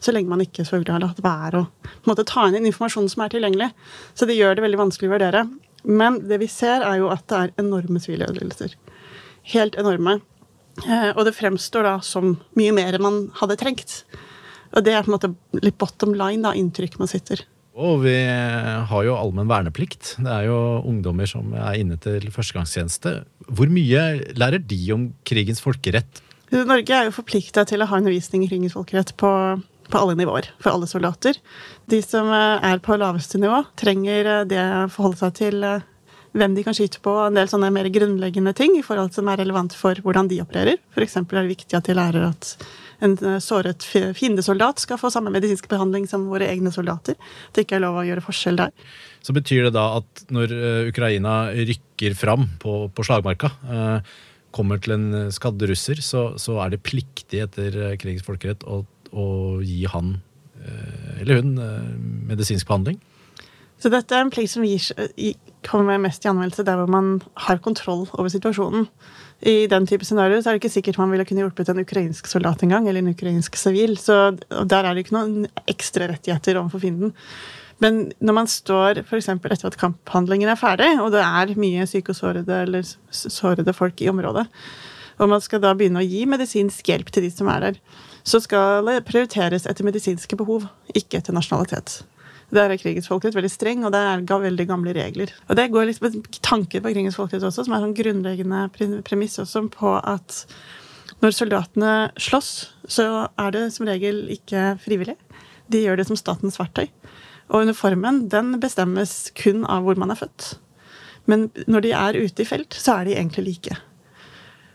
Så 0.03 0.15
lenge 0.15 0.33
man 0.33 0.43
ikke 0.43 0.65
selvfølgelig 0.65 0.97
har 0.97 1.05
latt 1.05 1.21
være 1.23 1.63
å 1.63 2.25
ta 2.27 2.49
inn 2.49 2.67
informasjonen 2.67 3.13
som 3.13 3.23
er 3.23 3.35
tilgjengelig. 3.35 3.71
Så 4.19 4.27
det 4.27 4.39
gjør 4.39 4.57
det 4.59 4.65
veldig 4.65 4.81
vanskelig 4.81 5.11
å 5.11 5.15
vurdere. 5.15 5.45
Men 5.85 6.19
det 6.31 6.41
vi 6.43 6.49
ser, 6.51 6.83
er 6.87 6.99
jo 7.03 7.13
at 7.13 7.23
det 7.31 7.39
er 7.39 7.55
enorme 7.63 8.03
sivile 8.03 8.27
ødeleggelser. 8.31 8.75
Helt 9.53 9.79
enorme. 9.79 10.21
Eh, 10.87 11.11
og 11.13 11.27
det 11.27 11.37
fremstår 11.37 11.87
da 11.87 11.97
som 12.07 12.37
mye 12.59 12.75
mer 12.75 12.97
enn 12.97 13.05
man 13.05 13.19
hadde 13.39 13.59
trengt. 13.61 14.01
Og 14.73 14.85
det 14.85 14.95
er 14.97 15.05
på 15.05 15.13
en 15.13 15.17
måte 15.17 15.33
litt 15.63 15.79
bottom 15.81 16.15
line, 16.17 16.43
da, 16.45 16.55
inntrykk 16.57 16.99
man 17.01 17.11
sitter. 17.11 17.45
Og 17.73 18.03
vi 18.05 18.17
har 18.21 19.05
jo 19.07 19.17
allmenn 19.17 19.49
verneplikt. 19.49 20.17
Det 20.21 20.29
er 20.29 20.51
jo 20.51 20.59
ungdommer 20.89 21.29
som 21.29 21.55
er 21.57 21.79
inne 21.81 21.97
til 22.01 22.27
førstegangstjeneste. 22.33 23.15
Hvor 23.49 23.73
mye 23.73 24.05
lærer 24.37 24.61
de 24.61 24.81
om 24.93 25.09
krigens 25.29 25.63
folkerett? 25.65 26.21
Norge 26.53 26.93
er 26.93 27.09
jo 27.09 27.17
forplikta 27.17 27.65
til 27.69 27.81
å 27.81 27.89
ha 27.89 28.01
undervisning 28.01 28.45
i 28.45 28.51
krigens 28.51 28.77
folkerett 28.77 29.15
på 29.21 29.31
på 29.93 30.01
alle 30.01 30.17
nivåer 30.17 30.49
for 30.63 30.73
alle 30.73 30.89
soldater. 30.89 31.39
De 31.91 32.01
som 32.05 32.29
eh, 32.33 32.67
er 32.73 32.83
på 32.85 32.97
laveste 33.01 33.41
nivå, 33.41 33.63
trenger 33.79 34.31
eh, 34.39 34.45
det 34.49 34.61
å 34.63 34.87
forholde 34.93 35.21
seg 35.21 35.35
til 35.39 35.67
eh, 35.69 35.89
hvem 36.33 36.55
de 36.57 36.65
kan 36.65 36.77
skyte 36.77 37.03
på, 37.05 37.13
og 37.13 37.27
en 37.29 37.41
del 37.41 37.51
sånne 37.51 37.73
mer 37.75 37.91
grunnleggende 37.93 38.55
ting 38.57 38.79
i 38.79 38.85
forhold 38.87 39.13
som 39.17 39.29
er 39.29 39.43
relevant 39.43 39.75
for 39.77 39.99
hvordan 40.05 40.31
de 40.31 40.41
opererer. 40.45 40.81
F.eks. 40.95 41.19
er 41.21 41.29
det 41.35 41.51
viktig 41.51 41.77
at 41.77 41.91
de 41.91 41.99
lærer 41.99 42.31
at 42.31 42.55
en 43.03 43.17
såret 43.43 43.85
fiendesoldat 43.85 44.83
skal 44.83 45.01
få 45.01 45.11
samme 45.13 45.33
medisinske 45.35 45.71
behandling 45.71 46.09
som 46.11 46.29
våre 46.31 46.49
egne 46.51 46.73
soldater. 46.75 47.19
At 47.19 47.57
det 47.57 47.67
ikke 47.67 47.81
er 47.81 47.85
lov 47.87 48.01
å 48.01 48.07
gjøre 48.07 48.25
forskjell 48.25 48.61
der. 48.61 48.73
Så 49.23 49.35
betyr 49.37 49.69
det 49.69 49.75
da 49.77 49.89
at 49.99 50.25
når 50.35 50.55
Ukraina 50.91 51.37
rykker 51.55 52.15
fram 52.19 52.49
på, 52.63 52.87
på 52.95 53.07
slagmarka, 53.07 53.53
kommer 54.55 54.81
til 54.83 54.97
en 54.97 55.31
skadd 55.35 55.63
russer, 55.71 56.03
så, 56.05 56.33
så 56.39 56.59
er 56.65 56.75
det 56.75 56.83
pliktig 56.87 57.43
etter 57.45 57.97
krigens 58.01 58.27
folkerett 58.27 58.67
å 58.69 58.83
å 59.13 59.61
gi 59.65 59.85
han 59.93 60.17
eh, 60.63 61.23
eller 61.23 61.43
hun 61.43 61.57
eh, 61.61 61.89
medisinsk 62.33 62.69
behandling? 62.69 63.01
Så 63.83 63.91
dette 63.91 64.15
er 64.15 64.23
en 64.23 64.31
plikt 64.31 64.53
som 64.53 64.65
gir, 64.65 64.85
kommer 65.67 65.99
mest 65.99 66.25
i 66.25 66.31
anvendelse 66.31 66.65
der 66.67 66.79
hvor 66.79 66.91
man 66.91 67.17
har 67.49 67.59
kontroll 67.65 68.05
over 68.13 68.31
situasjonen. 68.31 68.87
I 69.43 69.67
den 69.67 69.87
type 69.91 70.07
scenario 70.07 70.39
så 70.39 70.51
er 70.51 70.57
det 70.57 70.63
ikke 70.63 70.77
sikkert 70.77 71.01
man 71.01 71.11
ville 71.11 71.25
kunne 71.27 71.43
hjulpet 71.43 71.73
en 71.73 71.83
ukrainsk 71.83 72.29
soldat 72.31 72.63
engang, 72.63 72.87
eller 72.87 73.03
en 73.03 73.11
ukrainsk 73.11 73.57
sivil. 73.59 73.97
Så 73.99 74.37
der 74.39 74.87
er 74.87 74.95
det 74.95 75.03
ikke 75.03 75.17
noen 75.17 75.49
ekstra 75.71 76.07
rettigheter 76.13 76.61
overfor 76.61 76.85
fienden. 76.85 77.11
Men 77.83 78.05
når 78.23 78.37
man 78.37 78.51
står 78.51 79.03
f.eks. 79.03 79.29
etter 79.33 79.67
at 79.73 79.81
kamphandlingen 79.81 80.53
er 80.53 80.61
ferdig, 80.61 80.93
og 81.03 81.11
det 81.15 81.25
er 81.25 81.57
mye 81.59 81.89
syke 81.91 82.15
og 82.15 82.21
sårede 82.21 82.63
eller 82.69 82.87
sårede 83.11 83.75
folk 83.75 83.99
i 84.05 84.11
området, 84.13 84.47
og 85.19 85.31
man 85.31 85.43
skal 85.43 85.63
da 85.63 85.75
begynne 85.75 86.03
å 86.03 86.07
gi 86.07 86.23
medisinsk 86.31 86.89
hjelp 86.89 87.11
til 87.13 87.27
de 87.27 87.33
som 87.35 87.51
er 87.51 87.67
der, 87.67 87.81
så 88.23 88.39
skal 88.43 88.87
det 88.87 89.03
prioriteres 89.09 89.67
etter 89.67 89.87
medisinske 89.87 90.39
behov, 90.39 90.69
ikke 90.95 91.19
etter 91.19 91.35
nasjonalitet. 91.35 92.03
Der 92.53 92.69
er 92.69 92.77
krigens 92.77 93.09
folkerett 93.09 93.37
veldig 93.37 93.51
streng, 93.51 93.85
og 93.87 93.95
det 93.95 94.01
er 94.05 94.43
veldig 94.43 94.67
gamle 94.69 94.93
regler. 94.93 95.33
Og 95.49 95.57
det 95.57 95.71
går 95.73 95.89
liksom 95.89 96.23
tanker 96.45 96.83
på 96.85 96.93
krigens 96.93 97.17
folkerett 97.17 97.47
også, 97.49 97.65
som 97.65 97.77
er 97.77 97.87
en 97.87 97.97
grunnleggende 97.97 98.67
premiss 99.07 99.39
også 99.41 99.65
på 99.73 99.97
at 99.99 100.43
når 101.23 101.37
soldatene 101.37 101.93
slåss, 102.21 102.51
så 102.91 103.07
er 103.39 103.55
det 103.55 103.69
som 103.73 103.87
regel 103.89 104.25
ikke 104.35 104.75
frivillig. 104.83 105.17
De 105.73 105.85
gjør 105.85 106.01
det 106.01 106.09
som 106.09 106.19
statens 106.19 106.59
verktøy. 106.61 106.89
Og 107.53 107.69
uniformen 107.69 108.27
den 108.33 108.57
bestemmes 108.61 109.31
kun 109.39 109.65
av 109.65 109.87
hvor 109.87 109.97
man 110.01 110.13
er 110.13 110.21
født. 110.21 110.57
Men 111.31 111.49
når 111.71 111.85
de 111.85 111.95
er 111.95 112.19
ute 112.19 112.43
i 112.43 112.49
felt, 112.49 112.75
så 112.75 112.99
er 112.99 113.09
de 113.09 113.17
egentlig 113.17 113.47
like. 113.47 113.79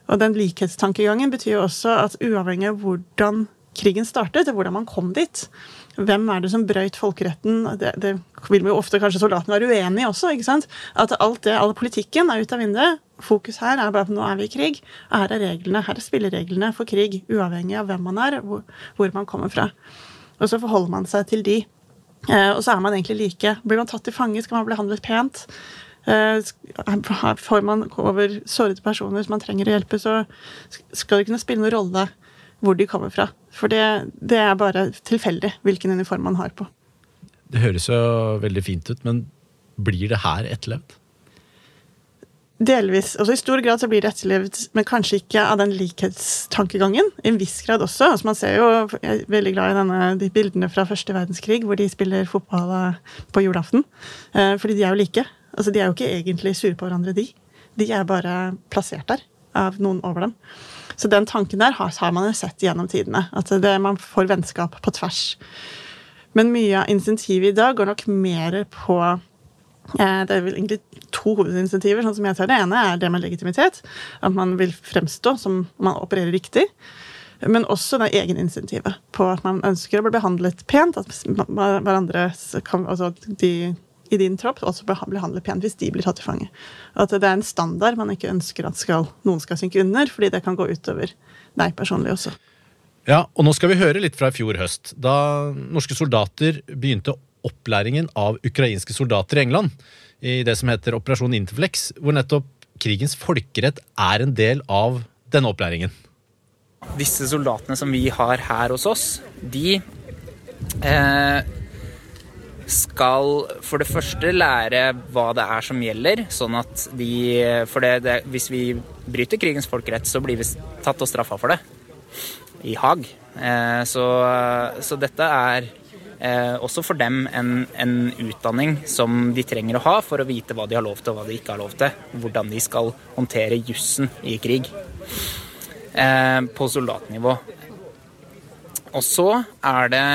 Og 0.07 0.21
den 0.21 0.37
likhetstankegangen 0.37 1.33
betyr 1.33 1.57
jo 1.57 1.65
også 1.65 1.97
at 2.05 2.17
uavhengig 2.23 2.71
av 2.71 2.79
hvordan 2.81 3.45
krigen 3.77 4.07
startet, 4.07 4.47
og 4.47 4.57
hvordan 4.57 4.77
man 4.79 4.87
kom 4.89 5.11
dit, 5.13 5.45
hvem 5.97 6.27
er 6.29 6.43
det 6.43 6.51
som 6.53 6.65
brøyt 6.69 6.97
folkeretten? 6.99 7.63
Det, 7.81 7.93
det 7.97 8.13
vil 8.51 8.67
jo 8.69 8.75
ofte 8.77 8.99
kanskje 9.01 9.21
soldatene 9.23 9.55
være 9.55 9.69
uenig 9.71 10.03
i 10.03 10.07
også. 10.07 10.31
ikke 10.35 10.45
sant? 10.45 10.67
At 10.93 11.15
alt 11.17 11.41
det, 11.47 11.55
all 11.57 11.73
politikken 11.77 12.29
er 12.29 12.43
ute 12.43 12.53
av 12.53 12.61
vinduet. 12.61 13.01
Fokus 13.23 13.57
her 13.63 13.81
er 13.81 13.93
bare 13.93 14.05
på 14.05 14.13
nå 14.13 14.21
er 14.25 14.37
vi 14.37 14.45
i 14.45 14.51
krig. 14.53 14.83
Her 15.09 15.33
er 15.33 15.41
reglene, 15.41 15.81
her 15.87 15.97
er 15.97 16.05
spillereglene 16.05 16.69
for 16.77 16.89
krig, 16.89 17.23
uavhengig 17.33 17.79
av 17.81 17.89
hvem 17.89 18.05
man 18.09 18.21
er, 18.21 18.39
hvor, 18.45 18.61
hvor 18.99 19.15
man 19.15 19.25
kommer 19.29 19.49
fra. 19.53 19.71
Og 20.37 20.51
så 20.51 20.61
forholder 20.61 20.93
man 20.93 21.09
seg 21.09 21.25
til 21.31 21.41
de. 21.47 21.57
Eh, 22.27 22.51
og 22.53 22.61
så 22.61 22.75
er 22.75 22.83
man 22.83 22.93
egentlig 22.93 23.17
like. 23.23 23.57
Blir 23.65 23.81
man 23.81 23.89
tatt 23.89 24.05
til 24.05 24.13
fange, 24.15 24.43
skal 24.45 24.59
man 24.59 24.69
bli 24.69 24.77
handlet 24.77 25.01
pent. 25.05 25.47
Eh, 26.07 26.39
får 27.41 27.65
man 27.65 27.87
over 27.97 28.37
sårede 28.45 28.85
personer 28.85 29.25
som 29.25 29.33
man 29.33 29.43
trenger 29.43 29.67
å 29.67 29.75
hjelpe, 29.75 29.99
så 29.99 30.21
skal 30.69 31.19
det 31.19 31.27
kunne 31.27 31.41
spille 31.41 31.65
noen 31.65 31.73
rolle 31.73 32.07
hvor 32.63 32.77
de 32.77 32.87
kommer 32.89 33.11
fra. 33.13 33.27
For 33.57 33.71
det, 33.71 33.83
det 34.21 34.37
er 34.43 34.59
bare 34.59 34.89
tilfeldig 35.07 35.55
hvilken 35.65 35.95
uniform 35.97 36.27
man 36.29 36.37
har 36.39 36.53
på. 36.57 36.67
Det 37.47 37.63
høres 37.63 37.87
jo 37.89 37.97
veldig 38.43 38.63
fint 38.63 38.89
ut, 38.91 39.03
men 39.07 39.25
blir 39.77 40.09
det 40.11 40.21
her 40.23 40.47
etterlevd? 40.49 40.97
Delvis. 42.57 43.11
altså 43.21 43.35
I 43.35 43.37
stor 43.37 43.61
grad 43.61 43.81
så 43.81 43.87
blir 43.89 44.01
det 44.01 44.09
etterlevd, 44.09 44.59
men 44.73 44.85
kanskje 44.87 45.19
ikke 45.19 45.43
av 45.45 45.59
den 45.61 45.75
likhetstankegangen. 45.77 47.11
I 47.21 47.29
en 47.29 47.37
viss 47.37 47.59
grad 47.67 47.83
også. 47.85 48.09
Altså 48.15 48.25
man 48.25 48.37
ser 48.39 48.57
jo, 48.57 48.69
Jeg 49.03 49.21
er 49.21 49.29
veldig 49.29 49.53
glad 49.53 49.73
i 49.73 49.77
denne, 49.77 49.99
de 50.17 50.29
bildene 50.33 50.69
fra 50.73 50.87
første 50.89 51.13
verdenskrig 51.13 51.61
hvor 51.63 51.77
de 51.77 51.85
spiller 51.89 52.25
fotball 52.25 52.97
på 53.33 53.45
julaften. 53.45 53.85
Eh, 54.33 54.55
fordi 54.57 54.73
de 54.79 54.87
er 54.87 54.95
jo 54.95 55.01
like. 55.03 55.25
Altså, 55.53 55.71
De 55.71 55.79
er 55.79 55.85
jo 55.85 55.93
ikke 55.93 56.09
egentlig 56.17 56.55
sure 56.57 56.75
på 56.75 56.89
hverandre, 56.89 57.13
de. 57.13 57.29
De 57.77 57.91
er 57.93 58.09
bare 58.09 58.57
plassert 58.73 59.05
der 59.07 59.21
av 59.57 59.79
noen 59.83 60.01
over 60.07 60.27
dem. 60.27 60.35
Så 60.97 61.09
den 61.11 61.27
tanken 61.29 61.61
der 61.61 61.75
har, 61.77 61.93
har 61.99 62.13
man 62.15 62.25
jo 62.29 62.35
sett 62.37 62.63
gjennom 62.65 62.89
tidene. 62.89 63.27
At 63.37 63.51
det, 63.61 63.73
man 63.83 63.99
får 64.01 64.29
vennskap 64.31 64.79
på 64.81 64.93
tvers. 64.97 65.37
Men 66.37 66.53
mye 66.53 66.83
av 66.83 66.91
insentivet 66.91 67.53
i 67.53 67.57
dag 67.57 67.77
går 67.77 67.89
nok 67.91 68.05
mer 68.09 68.63
på 68.73 68.97
eh, 69.05 70.21
Det 70.27 70.33
er 70.33 70.45
vel 70.45 70.57
egentlig 70.57 70.81
to 71.13 71.35
hovedinsentiver, 71.37 72.01
sånn 72.05 72.17
som 72.17 72.29
jeg 72.29 72.39
ser 72.39 72.49
det. 72.49 72.57
ene 72.65 72.85
er 72.91 73.01
det 73.01 73.11
med 73.13 73.23
legitimitet. 73.25 73.83
At 74.21 74.33
man 74.37 74.57
vil 74.59 74.73
fremstå 74.73 75.37
som 75.41 75.65
man 75.77 76.01
opererer 76.01 76.33
riktig. 76.33 76.65
Men 77.45 77.67
også 77.69 77.99
det 78.01 78.15
egeninsentivet 78.17 78.97
på 79.13 79.27
at 79.29 79.43
man 79.45 79.61
ønsker 79.65 80.01
å 80.01 80.07
bli 80.07 80.15
behandlet 80.17 80.65
pent. 80.69 80.97
At 80.97 81.13
hverandre 81.45 82.31
altså 82.33 83.11
de 83.27 83.53
i 84.11 84.19
din 84.19 84.37
tropp 84.39 84.61
også 84.65 84.87
blir 84.87 85.21
handlet 85.21 85.45
pent 85.45 85.65
hvis 85.65 85.77
de 85.79 85.91
blir 85.93 86.05
tatt 86.05 86.19
til 86.19 86.27
fange. 86.27 86.49
At 86.95 87.13
det 87.13 87.23
er 87.23 87.37
en 87.37 87.45
standard 87.45 87.99
man 87.99 88.11
ikke 88.13 88.31
ønsker 88.31 88.67
at 88.69 88.79
skal, 88.79 89.09
noen 89.27 89.41
skal 89.43 89.59
synke 89.59 89.81
under, 89.83 90.09
fordi 90.11 90.31
det 90.33 90.43
kan 90.45 90.57
gå 90.57 90.69
utover 90.69 91.13
deg 91.57 91.75
personlig 91.77 92.13
også. 92.13 92.33
Ja, 93.07 93.23
og 93.23 93.47
nå 93.47 93.53
skal 93.55 93.71
vi 93.71 93.79
høre 93.79 94.01
litt 94.03 94.17
fra 94.19 94.29
i 94.31 94.35
fjor 94.35 94.57
høst, 94.59 94.91
da 94.99 95.53
norske 95.55 95.95
soldater 95.95 96.59
begynte 96.67 97.15
opplæringen 97.47 98.09
av 98.19 98.39
ukrainske 98.45 98.95
soldater 98.95 99.39
i 99.39 99.45
England 99.45 99.71
i 100.19 100.41
det 100.43 100.57
som 100.59 100.71
heter 100.71 100.97
Operasjon 100.97 101.35
Interflex, 101.37 101.91
hvor 102.01 102.15
nettopp 102.17 102.47
krigens 102.81 103.15
folkerett 103.17 103.79
er 103.95 104.25
en 104.25 104.33
del 104.37 104.63
av 104.67 105.01
denne 105.33 105.51
opplæringen. 105.53 105.93
Disse 106.97 107.27
soldatene 107.29 107.77
som 107.79 107.91
vi 107.93 108.05
har 108.13 108.41
her 108.49 108.73
hos 108.73 108.85
oss, 108.89 109.05
de 109.41 109.77
eh, 109.77 111.39
skal 112.67 113.45
for 113.63 113.79
det 113.79 113.87
første 113.87 114.33
lære 114.35 114.91
hva 115.15 115.29
det 115.37 115.45
er 115.55 115.65
som 115.65 115.79
gjelder, 115.81 116.25
sånn 116.33 116.57
at 116.59 116.87
de 116.99 117.11
For 117.71 117.83
det, 117.83 117.93
det, 118.03 118.17
hvis 118.27 118.49
vi 118.51 118.61
bryter 119.07 119.39
krigens 119.39 119.69
folkerett, 119.69 120.07
så 120.07 120.19
blir 120.23 120.39
vi 120.39 120.47
tatt 120.83 121.01
og 121.01 121.09
straffa 121.09 121.39
for 121.39 121.55
det 121.55 121.61
i 122.67 122.75
Haag. 122.75 123.05
Eh, 123.37 123.83
så, 123.85 124.05
så, 124.81 124.97
dette 124.99 125.23
er 125.23 125.67
eh, 126.19 126.55
også 126.63 126.83
for 126.85 126.97
dem 126.99 127.25
en, 127.29 127.51
en, 127.77 127.97
utdanning 128.17 128.79
som 128.89 129.31
de 129.35 129.45
trenger 129.47 129.77
å 129.77 129.83
ha 129.85 129.97
for 130.05 130.21
å 130.21 130.27
vite 130.27 130.57
hva 130.57 130.67
de 130.69 130.77
har 130.77 130.85
lov 130.85 131.03
til 131.03 131.13
og 131.13 131.21
hva 131.21 131.27
de 131.27 131.37
ikke 131.37 131.53
har 131.53 131.61
lov 131.61 131.77
til. 131.77 131.93
Hvordan 132.17 132.49
de 132.53 132.63
skal 132.63 132.91
håndtere 133.17 133.61
jussen 133.61 134.09
i 134.23 134.39
krig 134.41 134.71
eh, 135.93 136.41
på 136.57 136.71
soldatnivå. 136.73 137.37
Og 138.97 139.03
så 139.05 139.29
er 139.67 139.89
det 139.93 140.05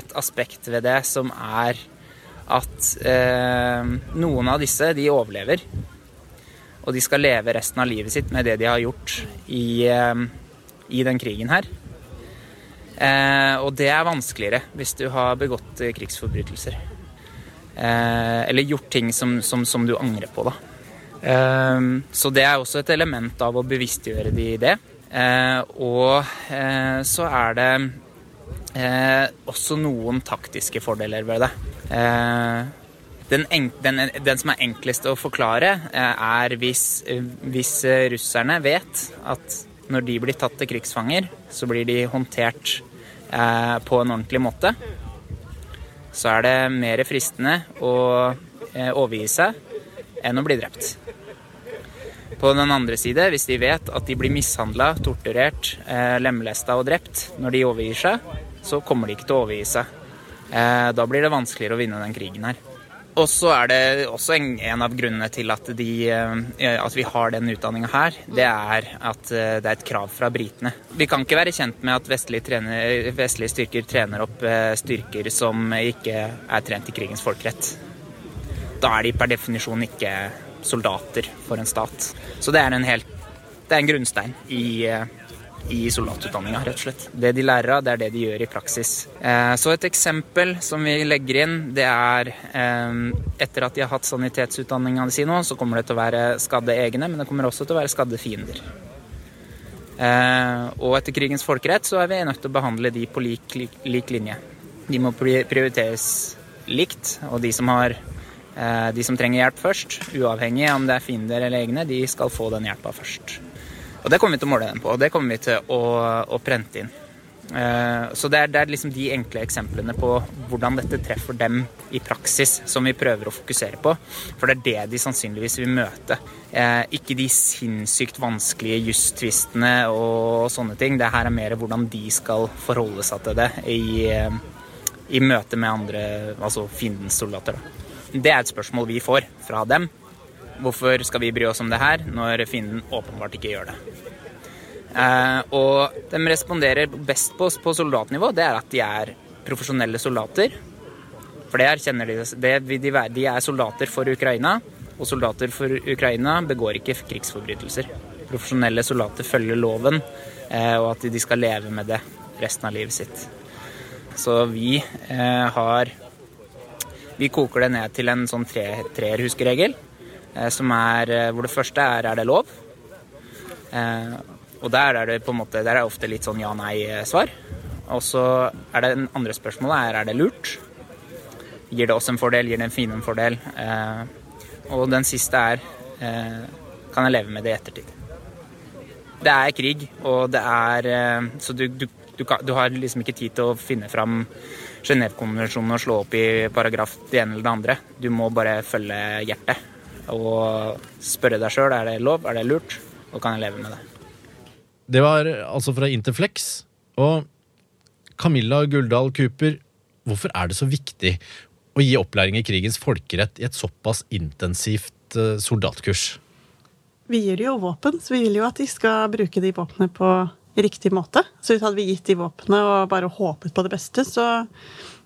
et 0.00 0.14
aspekt 0.18 0.66
ved 0.72 0.82
det 0.88 1.02
som 1.06 1.30
er 1.30 1.78
at 2.46 2.92
eh, 3.06 3.92
noen 4.18 4.50
av 4.52 4.62
disse 4.62 4.92
de 4.96 5.10
overlever. 5.12 5.62
Og 6.82 6.94
de 6.94 7.02
skal 7.04 7.22
leve 7.22 7.54
resten 7.54 7.82
av 7.82 7.90
livet 7.90 8.12
sitt 8.14 8.32
med 8.34 8.48
det 8.48 8.56
de 8.60 8.66
har 8.70 8.82
gjort 8.82 9.20
i, 9.46 9.86
eh, 9.86 10.24
i 10.88 11.04
den 11.06 11.20
krigen 11.22 11.52
her. 11.52 11.68
Eh, 12.96 13.56
og 13.62 13.74
det 13.78 13.88
er 13.90 14.06
vanskeligere 14.06 14.64
hvis 14.78 14.96
du 14.98 15.08
har 15.10 15.38
begått 15.40 15.84
krigsforbrytelser. 15.94 16.80
Eh, 17.76 18.48
eller 18.48 18.62
gjort 18.62 18.90
ting 18.90 19.12
som, 19.12 19.42
som, 19.42 19.64
som, 19.66 19.86
du 19.86 19.96
angrer 19.96 20.28
på, 20.34 20.44
da. 20.44 20.52
Eh, 21.22 21.80
så 22.12 22.30
det 22.30 22.44
er 22.44 22.58
også 22.60 22.82
et 22.82 22.92
element 22.92 23.42
av 23.42 23.56
å 23.56 23.64
bevisstgjøre 23.66 24.34
de 24.34 24.48
det. 24.60 24.76
Eh, 25.12 25.60
og 25.84 26.24
så 27.04 27.26
er 27.28 27.56
det 27.58 27.72
også 29.44 29.76
noen 29.76 30.22
taktiske 30.24 30.80
fordeler 30.80 31.26
ved 31.28 31.42
det. 31.44 31.50
Eh, 31.92 32.64
den, 33.28 33.46
den, 33.82 34.00
den, 34.24 34.38
som 34.38 34.52
er 34.52 34.64
enklest 34.64 35.06
å 35.08 35.16
forklare, 35.16 35.74
eh, 35.92 36.24
er 36.24 36.56
hvis, 36.60 37.02
hvis, 37.52 37.74
russerne 38.14 38.58
vet 38.64 39.06
at 39.28 39.58
når 39.92 40.06
de 40.08 40.16
blir 40.24 40.38
tatt 40.38 40.56
til 40.60 40.70
krigsfanger, 40.70 41.28
så 41.52 41.68
blir 41.68 41.84
de 41.88 41.98
håndtert 42.08 42.78
eh, 43.28 43.76
på 43.84 44.00
en 44.00 44.14
ordentlig 44.16 44.40
måte. 44.40 44.72
Så 46.12 46.32
er 46.32 46.44
det 46.44 46.56
mer 46.72 47.04
fristende 47.08 47.62
å 47.80 47.92
overgi 48.72 49.28
seg 49.28 49.56
enn 50.24 50.40
å 50.40 50.44
bli 50.44 50.56
drept. 50.60 50.94
På 52.40 52.52
den 52.56 52.72
andre 52.72 52.96
side, 53.00 53.26
hvis 53.32 53.48
de 53.48 53.58
vet 53.60 53.88
at 53.92 54.06
de 54.08 54.16
blir 54.16 54.32
mishandla, 54.32 54.90
torturert, 55.04 55.74
lemlesta 56.20 56.76
og 56.80 56.86
drept 56.88 57.26
når 57.40 57.56
de 57.56 57.64
overgir 57.68 58.00
seg, 58.02 58.30
så 58.64 58.80
kommer 58.84 59.08
de 59.08 59.16
ikke 59.16 59.28
til 59.28 59.38
å 59.38 59.42
overgi 59.46 59.66
seg. 59.72 60.01
Eh, 60.52 60.92
da 60.92 61.06
blir 61.08 61.24
det 61.24 61.32
vanskeligere 61.32 61.78
å 61.78 61.80
vinne 61.80 62.00
den 62.02 62.14
krigen 62.16 62.44
her. 62.44 62.60
Og 63.12 63.26
så 63.28 63.50
er 63.52 63.68
det 63.68 63.80
også 64.08 64.34
en, 64.38 64.46
en 64.72 64.82
av 64.84 64.94
grunnene 64.96 65.28
til 65.32 65.52
at, 65.52 65.66
de, 65.76 65.88
eh, 66.08 66.76
at 66.80 66.96
vi 66.96 67.04
har 67.04 67.32
den 67.34 67.50
utdanninga 67.52 67.90
her, 67.92 68.16
det 68.24 68.46
er 68.48 68.88
at 69.00 69.32
eh, 69.32 69.56
det 69.64 69.68
er 69.68 69.76
et 69.76 69.86
krav 69.88 70.12
fra 70.12 70.30
britene. 70.32 70.72
Vi 70.96 71.08
kan 71.08 71.24
ikke 71.24 71.40
være 71.40 71.54
kjent 71.56 71.84
med 71.84 71.96
at 71.96 72.12
vestlige, 72.12 72.46
trener, 72.48 73.10
vestlige 73.16 73.52
styrker 73.52 73.88
trener 73.88 74.24
opp 74.24 74.44
styrker 74.80 75.28
som 75.32 75.72
ikke 75.76 76.20
er 76.24 76.64
trent 76.68 76.88
i 76.88 76.96
krigens 76.96 77.24
folkerett. 77.24 77.74
Da 78.82 78.96
er 78.98 79.08
de 79.08 79.16
per 79.16 79.30
definisjon 79.30 79.84
ikke 79.88 80.14
soldater 80.64 81.28
for 81.46 81.60
en 81.60 81.68
stat. 81.68 82.12
Så 82.40 82.52
det 82.54 82.60
er 82.64 82.76
en, 82.76 82.86
helt, 82.86 83.08
det 83.68 83.76
er 83.76 83.82
en 83.82 83.92
grunnstein 83.92 84.34
i 84.52 84.64
i 85.68 85.90
soldatutdanninga, 85.90 86.60
rett 86.64 86.78
og 86.78 86.84
slett. 86.86 87.04
Det 87.12 87.32
de 87.36 87.44
lærer 87.44 87.76
av, 87.76 87.82
det 87.84 87.94
er 87.94 88.00
det 88.02 88.10
de 88.14 88.24
gjør 88.26 88.44
i 88.44 88.48
praksis. 88.50 88.92
Eh, 89.20 89.54
så 89.60 89.72
et 89.72 89.86
eksempel 89.88 90.56
som 90.64 90.82
vi 90.84 90.96
legger 91.06 91.42
inn, 91.44 91.56
det 91.76 91.86
er 91.88 92.32
eh, 92.32 93.02
etter 93.42 93.66
at 93.66 93.76
de 93.76 93.84
har 93.84 93.92
hatt 93.92 94.08
sanitetsutdanninga 94.08 95.08
si 95.14 95.26
nå, 95.28 95.42
så 95.46 95.56
kommer 95.58 95.80
det 95.80 95.88
til 95.88 95.96
å 95.96 96.02
være 96.02 96.22
skadde 96.42 96.76
egne, 96.84 97.10
men 97.10 97.22
det 97.22 97.28
kommer 97.30 97.48
også 97.48 97.66
til 97.66 97.76
å 97.76 97.80
være 97.80 97.92
skadde 97.92 98.20
fiender. 98.20 98.62
Eh, 100.02 100.64
og 100.82 100.96
etter 100.98 101.14
krigens 101.14 101.46
folkerett 101.46 101.86
så 101.88 102.02
er 102.02 102.10
vi 102.10 102.22
nødt 102.26 102.42
til 102.42 102.50
å 102.50 102.56
behandle 102.58 102.92
de 102.94 103.06
på 103.06 103.22
lik, 103.22 103.56
lik, 103.58 103.78
lik 103.86 104.12
linje. 104.14 104.38
De 104.88 105.00
må 105.00 105.14
prioriteres 105.14 106.06
likt, 106.66 107.18
og 107.30 107.40
de 107.44 107.52
som 107.54 107.70
har 107.72 107.96
de 108.92 109.00
som 109.00 109.16
trenger 109.16 109.38
hjelp 109.38 109.60
først, 109.62 109.94
uavhengig 110.12 110.66
om 110.74 110.84
det 110.84 110.98
er 110.98 111.04
fiender 111.06 111.46
eller 111.46 111.64
egne, 111.64 111.86
de 111.88 112.02
skal 112.04 112.28
få 112.28 112.50
den 112.52 112.66
hjelpa 112.68 112.92
først. 112.92 113.38
Og 114.02 114.10
det 114.10 114.18
kommer 114.18 114.36
vi 114.36 114.42
til 114.42 114.50
å 114.50 114.52
måle 114.52 114.72
dem 114.72 114.82
på, 114.82 114.90
og 114.92 115.00
det 115.00 115.12
kommer 115.14 115.36
vi 115.36 115.44
til 115.46 115.72
å, 115.72 115.80
å 116.26 116.42
prente 116.42 116.82
inn. 116.82 116.92
Uh, 117.52 118.08
så 118.16 118.30
det 118.32 118.38
er, 118.38 118.48
det 118.48 118.60
er, 118.62 118.70
liksom 118.70 118.92
de 118.94 119.10
enkle 119.12 119.42
eksemplene 119.44 119.92
på 119.98 120.14
hvordan 120.48 120.78
dette 120.78 121.00
treffer 121.04 121.36
dem 121.36 121.58
i 121.92 122.00
praksis, 122.00 122.62
som 122.70 122.86
vi 122.88 122.94
prøver 122.96 123.28
å 123.28 123.34
fokusere 123.34 123.80
på. 123.82 123.92
For 124.40 124.48
det 124.48 124.54
er 124.54 124.62
det 124.64 124.94
de 124.94 125.00
sannsynligvis 125.02 125.58
vil 125.60 125.74
møte. 125.76 126.16
Uh, 126.54 126.86
ikke 126.96 127.16
de 127.18 127.28
sinnssykt 127.32 128.20
vanskelige 128.22 128.80
justvistene 128.88 129.74
og 129.92 130.48
sånne 130.54 130.78
ting. 130.80 130.96
Det 131.00 131.12
her 131.12 131.28
er 131.28 131.34
mer 131.34 131.58
hvordan 131.60 131.86
de 131.92 132.06
skal 132.14 132.48
forholde 132.64 133.04
seg 133.06 133.26
til 133.26 133.38
det 133.42 133.50
i, 133.68 133.82
uh, 134.08 134.40
i 135.12 135.20
møte 135.20 135.60
med 135.60 135.74
andre, 135.74 136.04
altså 136.38 136.64
fiendens 136.72 137.20
soldater. 137.20 137.58
Da. 137.58 137.78
Det 138.12 138.32
er 138.32 138.40
et 138.40 138.54
spørsmål 138.54 138.88
vi 138.88 139.02
får 139.02 139.28
fra 139.44 139.66
dem, 139.68 139.90
Hvorfor 140.62 141.02
skal 141.06 141.22
vi 141.24 141.32
bry 141.34 141.48
oss 141.50 141.60
om 141.62 141.70
det 141.72 141.80
her, 141.82 142.04
når 142.06 142.44
fienden 142.50 142.84
åpenbart 142.94 143.34
ikke 143.38 143.54
gjør 143.54 143.72
det? 143.72 143.78
Eh, 144.92 145.40
og 145.56 145.96
de 146.12 146.20
responderer 146.28 146.90
best 146.92 147.34
på, 147.38 147.48
på 147.64 147.74
soldatnivå, 147.76 148.30
det 148.36 148.44
er 148.44 148.58
at 148.58 148.70
de 148.72 148.82
er 148.84 149.14
profesjonelle 149.46 150.00
soldater. 150.00 150.54
For 151.50 151.60
det 151.60 151.68
erkjenner 151.68 152.08
de. 152.08 152.20
Det, 152.40 152.54
de, 152.68 152.92
de 153.12 153.26
er 153.28 153.44
soldater 153.44 153.90
for 153.92 154.08
Ukraina, 154.08 154.56
og 154.98 155.08
soldater 155.08 155.52
for 155.52 155.72
Ukraina 155.92 156.38
begår 156.46 156.78
ikke 156.80 156.96
krigsforbrytelser. 157.10 157.88
Profesjonelle 158.30 158.84
soldater 158.86 159.26
følger 159.26 159.58
loven, 159.58 160.00
eh, 160.48 160.76
og 160.78 160.92
at 160.94 161.08
de 161.12 161.20
skal 161.20 161.42
leve 161.42 161.72
med 161.74 161.90
det 161.92 162.00
resten 162.40 162.68
av 162.68 162.76
livet 162.76 162.94
sitt. 162.94 163.26
Så 164.16 164.44
vi 164.52 164.76
eh, 164.78 165.46
har 165.56 165.98
Vi 167.16 167.28
koker 167.28 167.60
det 167.60 167.68
ned 167.74 167.92
til 167.94 168.08
en 168.08 168.24
sånn 168.26 168.44
tre, 168.48 168.64
treerhuskeregel. 168.96 169.74
Eh, 170.34 170.48
som 170.48 170.70
er 170.72 171.12
eh, 171.12 171.30
Hvor 171.32 171.44
det 171.44 171.52
første 171.52 171.80
er 171.80 172.08
er 172.08 172.16
det 172.16 172.26
lov? 172.26 172.48
Eh, 173.72 174.16
og 174.62 174.70
der 174.70 174.96
er 175.00 175.06
det 175.06 175.24
på 175.24 175.32
en 175.32 175.40
måte 175.42 175.64
Der 175.64 175.74
er 175.74 175.82
det 175.82 175.90
ofte 175.90 176.08
litt 176.08 176.24
sånn 176.24 176.40
ja-nei-svar. 176.40 177.32
Og 177.92 178.02
så 178.02 178.24
er 178.72 178.80
det 178.80 178.94
den 178.94 179.08
andre 179.14 179.34
spørsmålet 179.36 179.88
er 179.88 180.00
er 180.00 180.04
det 180.08 180.16
lurt? 180.16 180.58
Gir 181.72 181.88
det 181.88 181.96
oss 181.96 182.08
en 182.08 182.20
fordel? 182.20 182.48
Gir 182.48 182.60
det 182.60 182.68
en 182.68 182.74
fin 182.74 182.92
en 182.92 183.02
fordel? 183.02 183.38
og 184.72 184.86
den 184.88 185.04
siste 185.04 185.36
er 185.36 185.60
kan 185.98 187.04
jeg 187.04 187.12
leve 187.12 187.32
med 187.34 187.44
det 187.44 187.50
i 187.50 187.56
ettertid? 187.56 187.90
Det 189.22 189.32
er 189.32 189.50
krig, 189.56 189.82
og 190.04 190.30
det 190.30 190.40
er 190.40 191.28
Så 191.38 191.52
du, 191.52 191.66
du, 191.68 191.86
du, 192.16 192.24
du 192.24 192.52
har 192.54 192.70
liksom 192.70 193.02
ikke 193.02 193.16
tid 193.18 193.34
til 193.34 193.50
å 193.50 193.58
finne 193.58 193.90
fram 193.90 194.22
Genévekonvensjonen 194.82 195.74
og 195.74 195.82
slå 195.82 195.98
opp 196.04 196.14
i 196.14 196.48
paragraf 196.54 196.96
det 197.10 197.20
ene 197.20 197.34
eller 197.34 197.44
det 197.44 197.52
andre. 197.52 197.78
Du 197.98 198.08
må 198.14 198.30
bare 198.30 198.62
følge 198.62 199.02
hjertet 199.26 199.72
og 200.10 200.82
spørre 201.02 201.38
deg 201.38 201.52
sjøl 201.54 201.74
er 201.76 201.86
det 201.86 202.00
lov, 202.02 202.26
er 202.26 202.38
det 202.38 202.46
lurt, 202.48 202.78
og 203.12 203.22
kan 203.22 203.36
jeg 203.36 203.44
leve 203.46 203.62
med 203.62 203.74
det. 203.74 203.80
Det 204.92 205.02
var 205.04 205.28
altså 205.46 205.74
fra 205.76 205.88
Interflex. 205.88 206.64
Og 207.00 207.24
Camilla 208.20 208.64
Guldal 208.66 209.12
Cooper, 209.14 209.56
hvorfor 210.04 210.32
er 210.34 210.50
det 210.50 210.58
så 210.58 210.68
viktig 210.68 211.16
å 211.72 211.84
gi 211.84 211.94
opplæring 211.96 212.36
i 212.36 212.44
krigens 212.44 212.76
folkerett 212.80 213.40
i 213.40 213.46
et 213.48 213.56
såpass 213.56 214.02
intensivt 214.12 215.16
eh, 215.16 215.38
soldatkurs? 215.40 216.18
Vi 217.10 217.22
gir 217.26 217.40
jo 217.44 217.56
våpen, 217.62 217.98
så 218.00 218.14
vi 218.14 218.22
vil 218.26 218.38
jo 218.40 218.46
at 218.46 218.60
de 218.60 218.68
skal 218.68 219.10
bruke 219.12 219.42
de 219.42 219.54
våpnene 219.56 219.90
på 219.92 220.10
riktig 220.60 220.92
måte. 220.92 221.24
Så 221.40 221.56
hadde 221.60 221.78
vi 221.78 221.88
gitt 221.90 222.10
de 222.10 222.18
våpnene 222.20 222.60
og 222.62 222.90
bare 222.92 223.10
håpet 223.10 223.54
på 223.54 223.64
det 223.64 223.72
beste, 223.72 224.04
så 224.04 224.44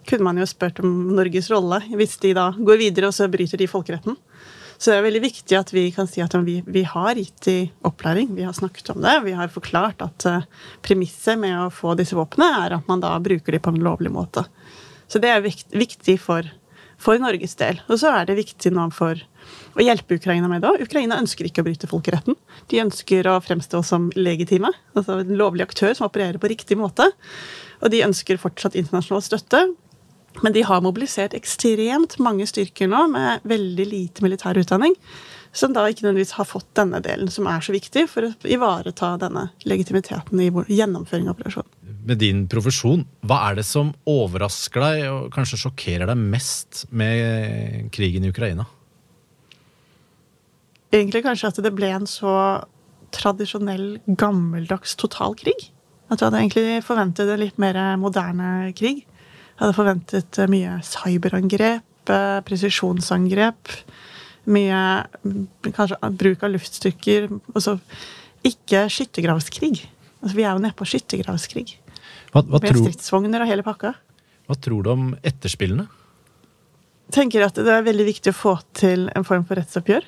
kunne 0.07 0.27
man 0.27 0.39
jo 0.39 0.47
spurt 0.47 0.79
om 0.83 0.91
Norges 1.17 1.49
rolle 1.51 1.81
hvis 1.99 2.15
de 2.23 2.31
da 2.37 2.53
går 2.55 2.79
videre 2.79 3.11
og 3.11 3.17
så 3.17 3.27
bryter 3.31 3.59
de 3.59 3.71
folkeretten. 3.71 4.19
Så 4.77 4.91
det 4.91 4.99
er 4.99 5.07
veldig 5.07 5.23
viktig 5.25 5.57
at 5.57 5.73
vi 5.73 5.87
kan 5.95 6.09
si 6.11 6.21
at 6.25 6.35
vi, 6.45 6.59
vi 6.67 6.83
har 6.89 7.17
gitt 7.17 7.47
de 7.47 7.57
opplæring. 7.87 8.35
Vi 8.37 8.45
har 8.45 8.57
snakket 8.57 8.91
om 8.93 9.01
det. 9.05 9.15
Vi 9.25 9.37
har 9.37 9.53
forklart 9.53 10.05
at 10.05 10.27
uh, 10.29 10.45
premisset 10.85 11.41
med 11.41 11.57
å 11.57 11.71
få 11.73 11.95
disse 11.97 12.17
våpnene 12.19 12.67
er 12.67 12.77
at 12.77 12.91
man 12.91 13.01
da 13.05 13.15
bruker 13.23 13.57
de 13.57 13.63
på 13.63 13.73
en 13.73 13.81
lovlig 13.85 14.13
måte. 14.13 14.45
Så 15.09 15.23
det 15.23 15.31
er 15.33 15.45
viktig 15.45 16.19
for, 16.21 16.49
for, 17.01 17.21
Norges 17.23 17.57
del. 17.57 17.81
Og 17.89 18.03
så 18.03 18.13
er 18.19 18.29
det 18.29 18.39
viktig 18.41 18.75
nå 18.75 18.89
for 18.95 19.23
å 19.77 19.85
hjelpe 19.85 20.19
Ukraina 20.19 20.51
med 20.51 20.65
det 20.65 20.73
òg. 20.73 20.85
Ukraina 20.85 21.21
ønsker 21.23 21.49
ikke 21.49 21.63
å 21.63 21.69
bryte 21.69 21.89
folkeretten. 21.89 22.37
De 22.73 22.83
ønsker 22.83 23.29
å 23.31 23.39
fremstå 23.45 23.81
som 23.87 24.11
legitime, 24.19 24.73
altså 24.99 25.21
en 25.23 25.37
lovlig 25.39 25.69
aktør 25.69 25.95
som 25.97 26.09
opererer 26.11 26.41
på 26.43 26.51
riktig 26.53 26.79
måte. 26.81 27.09
Og 27.81 27.93
de 27.93 28.05
ønsker 28.05 28.41
fortsatt 28.41 28.77
internasjonal 28.77 29.25
støtte. 29.25 29.63
Men 30.45 30.53
de 30.53 30.65
har 30.69 30.85
mobilisert 30.85 31.35
ekstremt 31.37 32.19
mange 32.23 32.47
styrker 32.49 32.91
nå 32.91 33.07
med 33.13 33.47
veldig 33.49 33.87
lite 33.89 34.25
militær 34.25 34.59
utdanning, 34.61 34.97
som 35.57 35.73
da 35.73 35.87
ikke 35.89 36.05
nødvendigvis 36.05 36.37
har 36.37 36.49
fått 36.49 36.69
denne 36.77 37.01
delen, 37.05 37.31
som 37.33 37.49
er 37.49 37.65
så 37.65 37.73
viktig 37.73 38.05
for 38.13 38.29
å 38.29 38.33
ivareta 38.45 39.15
denne 39.21 39.49
legitimiteten 39.65 40.43
i 40.45 40.51
gjennomføring 40.77 41.31
av 41.31 41.39
operasjonen. 41.39 41.73
Med 42.07 42.21
din 42.21 42.45
profesjon, 42.51 43.07
hva 43.27 43.41
er 43.49 43.59
det 43.59 43.65
som 43.67 43.95
overrasker 44.07 44.85
deg 44.85 45.07
og 45.11 45.31
kanskje 45.35 45.59
sjokkerer 45.65 46.11
deg 46.11 46.21
mest 46.21 46.85
med 46.95 47.89
krigen 47.95 48.27
i 48.27 48.31
Ukraina? 48.35 48.69
Egentlig 50.95 51.25
kanskje 51.25 51.51
at 51.51 51.65
det 51.65 51.73
ble 51.75 51.91
en 51.97 52.07
så 52.07 52.37
tradisjonell, 53.17 53.97
gammeldags 54.07 54.95
totalkrig. 55.01 55.57
At 56.13 56.21
du 56.21 56.29
hadde 56.29 56.45
egentlig 56.45 56.85
forventet 56.87 57.33
en 57.33 57.43
litt 57.43 57.59
mer 57.59 57.79
moderne 57.99 58.71
krig. 58.79 59.03
Jeg 59.57 59.65
hadde 59.65 59.77
forventet 59.79 60.39
eh, 60.43 60.51
mye 60.53 60.77
cyberangrep, 60.85 62.11
eh, 62.13 62.39
presisjonsangrep, 62.45 63.73
mye 64.53 64.81
mm, 65.25 65.47
kanskje 65.73 66.11
bruk 66.21 66.45
av 66.45 66.53
luftstykker. 66.53 67.31
Altså 67.55 67.79
ikke 68.45 68.85
skyttergravskrig. 68.93 69.79
Altså, 70.21 70.35
vi 70.37 70.45
er 70.45 70.53
jo 70.53 70.61
nede 70.61 70.77
på 70.77 70.89
skyttergravskrig. 70.89 71.71
Hva, 72.35 72.43
hva 72.43 72.61
Med 72.61 72.83
stridsvogner 72.83 73.47
og 73.47 73.49
hele 73.49 73.65
pakka. 73.65 73.95
Hva 74.47 74.59
tror 74.61 74.85
du 74.85 74.93
om 74.93 75.09
etterspillene? 75.25 75.89
Tenker 77.17 77.47
at 77.47 77.57
det 77.57 77.73
er 77.73 77.87
veldig 77.87 78.07
viktig 78.11 78.35
å 78.35 78.37
få 78.37 78.55
til 78.77 79.09
en 79.17 79.25
form 79.25 79.47
for 79.49 79.57
rettsoppgjør. 79.57 80.05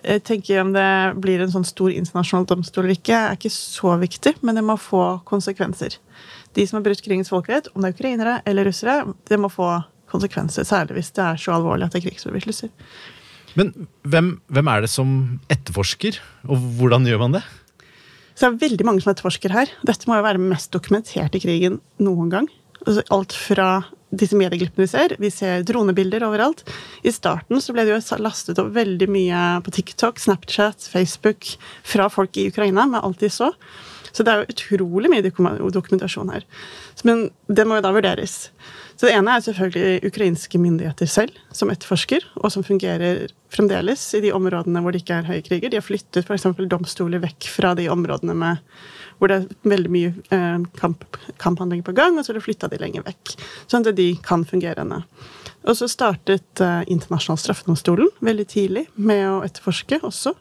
Jeg 0.00 0.22
tenker 0.24 0.62
Om 0.62 0.72
det 0.72 0.90
blir 1.20 1.42
en 1.44 1.50
sånn 1.52 1.66
stor 1.68 1.92
internasjonal 1.92 2.46
domstol 2.48 2.86
eller 2.86 2.96
ikke, 2.96 3.18
er 3.18 3.36
ikke 3.36 3.52
så 3.52 3.98
viktig, 4.00 4.38
men 4.40 4.56
det 4.56 4.64
må 4.64 4.78
få 4.80 5.20
konsekvenser 5.28 5.98
de 6.58 6.66
som 6.66 6.78
har 6.78 6.84
brutt 6.86 7.02
krigens 7.04 7.30
folkerett, 7.30 7.70
om 7.74 7.82
det 7.82 7.92
er 7.92 7.96
ukrainere 7.98 8.36
eller 8.48 8.66
russere, 8.68 9.04
det 9.30 9.38
må 9.40 9.50
få 9.52 9.68
konsekvenser. 10.10 10.66
Særlig 10.66 10.98
hvis 10.98 11.12
det 11.16 11.24
er 11.24 11.40
så 11.40 11.54
alvorlig 11.56 11.86
at 11.86 11.94
det 11.94 12.02
er 12.02 12.08
krigsforbrytelser. 12.08 12.72
Men 13.58 13.72
hvem, 14.06 14.34
hvem, 14.50 14.70
er 14.70 14.84
det 14.84 14.90
som 14.92 15.14
etterforsker, 15.50 16.20
og 16.46 16.68
hvordan 16.78 17.06
gjør 17.08 17.24
man 17.24 17.38
det? 17.38 17.44
Så 18.34 18.46
det 18.46 18.50
er 18.50 18.60
veldig 18.64 18.86
mange 18.86 19.02
som 19.04 19.12
etterforsker 19.12 19.54
her. 19.54 19.72
Dette 19.86 20.08
må 20.08 20.18
jo 20.18 20.26
være 20.26 20.42
mest 20.42 20.70
dokumentert 20.74 21.34
i 21.36 21.42
krigen 21.42 21.80
noen 22.02 22.30
gang. 22.32 22.46
Altså 22.86 23.04
alt 23.12 23.34
fra 23.36 23.70
disse 24.10 24.38
medieglippene 24.38 24.86
vi 24.86 24.90
ser. 24.90 25.14
Vi 25.22 25.30
ser 25.34 25.64
dronebilder 25.66 26.24
overalt. 26.26 26.62
I 27.06 27.12
starten 27.14 27.60
så 27.62 27.74
ble 27.74 27.84
det 27.86 27.94
jo 27.94 28.20
lastet 28.22 28.58
opp 28.62 28.72
veldig 28.74 29.10
mye 29.12 29.42
på 29.66 29.74
TikTok, 29.76 30.18
Snapchat, 30.22 30.88
Facebook 30.90 31.46
fra 31.86 32.08
folk 32.10 32.38
i 32.40 32.48
Ukraina 32.50 32.88
med 32.90 33.04
alt 33.04 33.22
de 33.22 33.30
så. 33.34 33.52
Så 34.12 34.26
det 34.26 34.32
er 34.32 34.42
jo 34.42 34.54
utrolig 34.54 35.10
mye 35.12 35.24
dokumentasjon 35.24 36.32
her. 36.34 36.46
Men 37.06 37.28
det 37.48 37.66
må 37.66 37.78
jo 37.78 37.84
da 37.84 37.92
vurderes. 37.94 38.48
Så 39.00 39.08
det 39.08 39.14
ene 39.16 39.32
er 39.32 39.40
selvfølgelig 39.40 40.10
ukrainske 40.10 40.58
myndigheter 40.60 41.08
selv, 41.08 41.36
som 41.56 41.70
etterforsker, 41.72 42.26
og 42.36 42.52
som 42.52 42.64
fungerer 42.66 43.30
fremdeles 43.48 44.02
i 44.18 44.20
de 44.26 44.32
områdene 44.36 44.82
hvor 44.84 44.92
det 44.92 45.00
ikke 45.00 45.22
er 45.22 45.30
høye 45.30 45.44
kriger. 45.46 45.72
De 45.72 45.78
har 45.78 45.86
flyttet 45.86 46.28
f.eks. 46.28 46.44
domstoler 46.68 47.22
vekk 47.22 47.48
fra 47.48 47.72
de 47.78 47.88
områdene 47.88 48.36
med, 48.36 48.60
hvor 49.16 49.32
det 49.32 49.38
er 49.38 49.70
veldig 49.72 49.92
mye 49.94 50.12
eh, 50.36 50.66
kamp, 50.76 51.06
kamphandlinger 51.40 51.86
på 51.86 51.96
gang, 51.96 52.18
og 52.18 52.26
så 52.26 52.34
har 52.34 52.40
de 52.40 52.44
flytta 52.44 52.68
de 52.68 52.80
lenger 52.82 53.06
vekk. 53.08 53.34
Sånn 53.72 53.88
at 53.88 53.96
de 53.96 54.10
kan 54.26 54.44
fungere 54.48 54.84
ennå. 54.84 55.00
Og 55.68 55.76
så 55.76 55.88
startet 55.92 56.62
uh, 56.64 56.80
Internasjonal 56.88 57.40
straffedomstolen 57.40 58.08
veldig 58.24 58.46
tidlig 58.48 58.86
med 58.96 59.26
å 59.28 59.40
etterforske 59.44 59.98
også. 60.08 60.32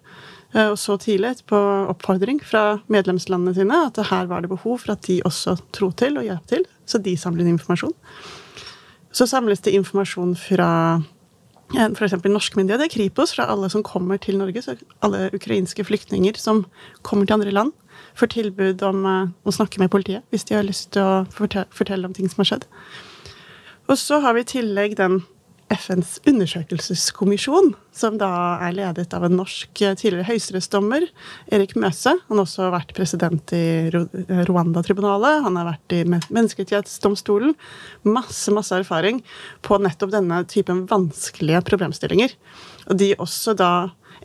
Uh, 0.56 0.72
og 0.72 0.78
så 0.82 0.98
tidlig 0.98 1.36
på 1.50 1.60
oppfordring 1.92 2.42
fra 2.46 2.80
medlemslandene 2.90 3.54
sine 3.58 3.84
at 3.86 4.00
her 4.10 4.30
var 4.32 4.42
det 4.42 4.52
behov 4.52 4.80
for 4.82 4.96
at 4.96 5.06
de 5.06 5.20
også 5.28 5.60
tro 5.76 5.92
til 5.92 6.18
og 6.18 6.26
hjalp 6.26 6.50
til. 6.50 6.66
Så 6.90 7.02
de 7.06 7.16
samlet 7.18 7.52
informasjon. 7.52 7.94
Så 9.12 9.28
samles 9.30 9.62
det 9.66 9.74
informasjon 9.78 10.36
fra 10.38 10.72
f.eks. 11.70 12.16
norske 12.26 12.58
myndigheter, 12.58 12.90
Kripos, 12.90 13.36
fra 13.36 13.46
alle 13.52 13.70
som 13.70 13.84
kommer 13.86 14.18
til 14.18 14.40
Norge. 14.42 14.62
Så 14.62 14.76
alle 15.06 15.30
ukrainske 15.34 15.86
flyktninger 15.86 16.38
som 16.38 16.66
kommer 17.06 17.26
til 17.26 17.38
andre 17.38 17.54
land, 17.54 17.74
får 18.18 18.34
tilbud 18.34 18.82
om 18.84 19.06
uh, 19.06 19.30
å 19.46 19.54
snakke 19.54 19.80
med 19.82 19.92
politiet 19.94 20.26
hvis 20.34 20.48
de 20.50 20.56
har 20.58 20.66
lyst 20.66 20.92
til 20.96 21.04
å 21.04 21.26
fortelle 21.30 22.08
om 22.08 22.16
ting 22.16 22.30
som 22.32 22.42
har 22.42 22.54
skjedd. 22.54 22.66
Og 23.90 23.98
så 23.98 24.20
har 24.24 24.36
vi 24.38 24.44
i 24.46 24.50
tillegg 24.50 24.98
den 24.98 25.22
FNs 25.69 26.17
undersøkelseskommisjon, 26.27 27.73
som 27.93 28.17
da 28.21 28.29
er 28.65 28.73
ledet 28.77 29.13
av 29.13 29.25
en 29.27 29.36
norsk 29.38 29.82
eh, 29.86 29.93
tidligere 29.99 30.27
høyesterettsdommer, 30.32 31.05
Erik 31.53 31.75
Møse. 31.79 32.15
Han 32.29 32.39
har 32.39 32.47
også 32.47 32.71
vært 32.73 32.95
president 32.97 33.53
i 33.55 33.89
Rwanda-tribunalet, 33.93 35.43
han 35.45 35.60
har 35.60 35.69
vært 35.69 35.95
i 35.97 36.01
Menneskerettighetsdomstolen. 36.10 37.53
Masse, 38.10 38.53
masse 38.55 38.75
erfaring 38.82 39.21
på 39.65 39.77
nettopp 39.82 40.15
denne 40.15 40.41
typen 40.49 40.86
vanskelige 40.89 41.62
problemstillinger. 41.69 42.34
Og 42.89 42.97
de 43.01 43.13
også 43.21 43.53
da 43.58 43.71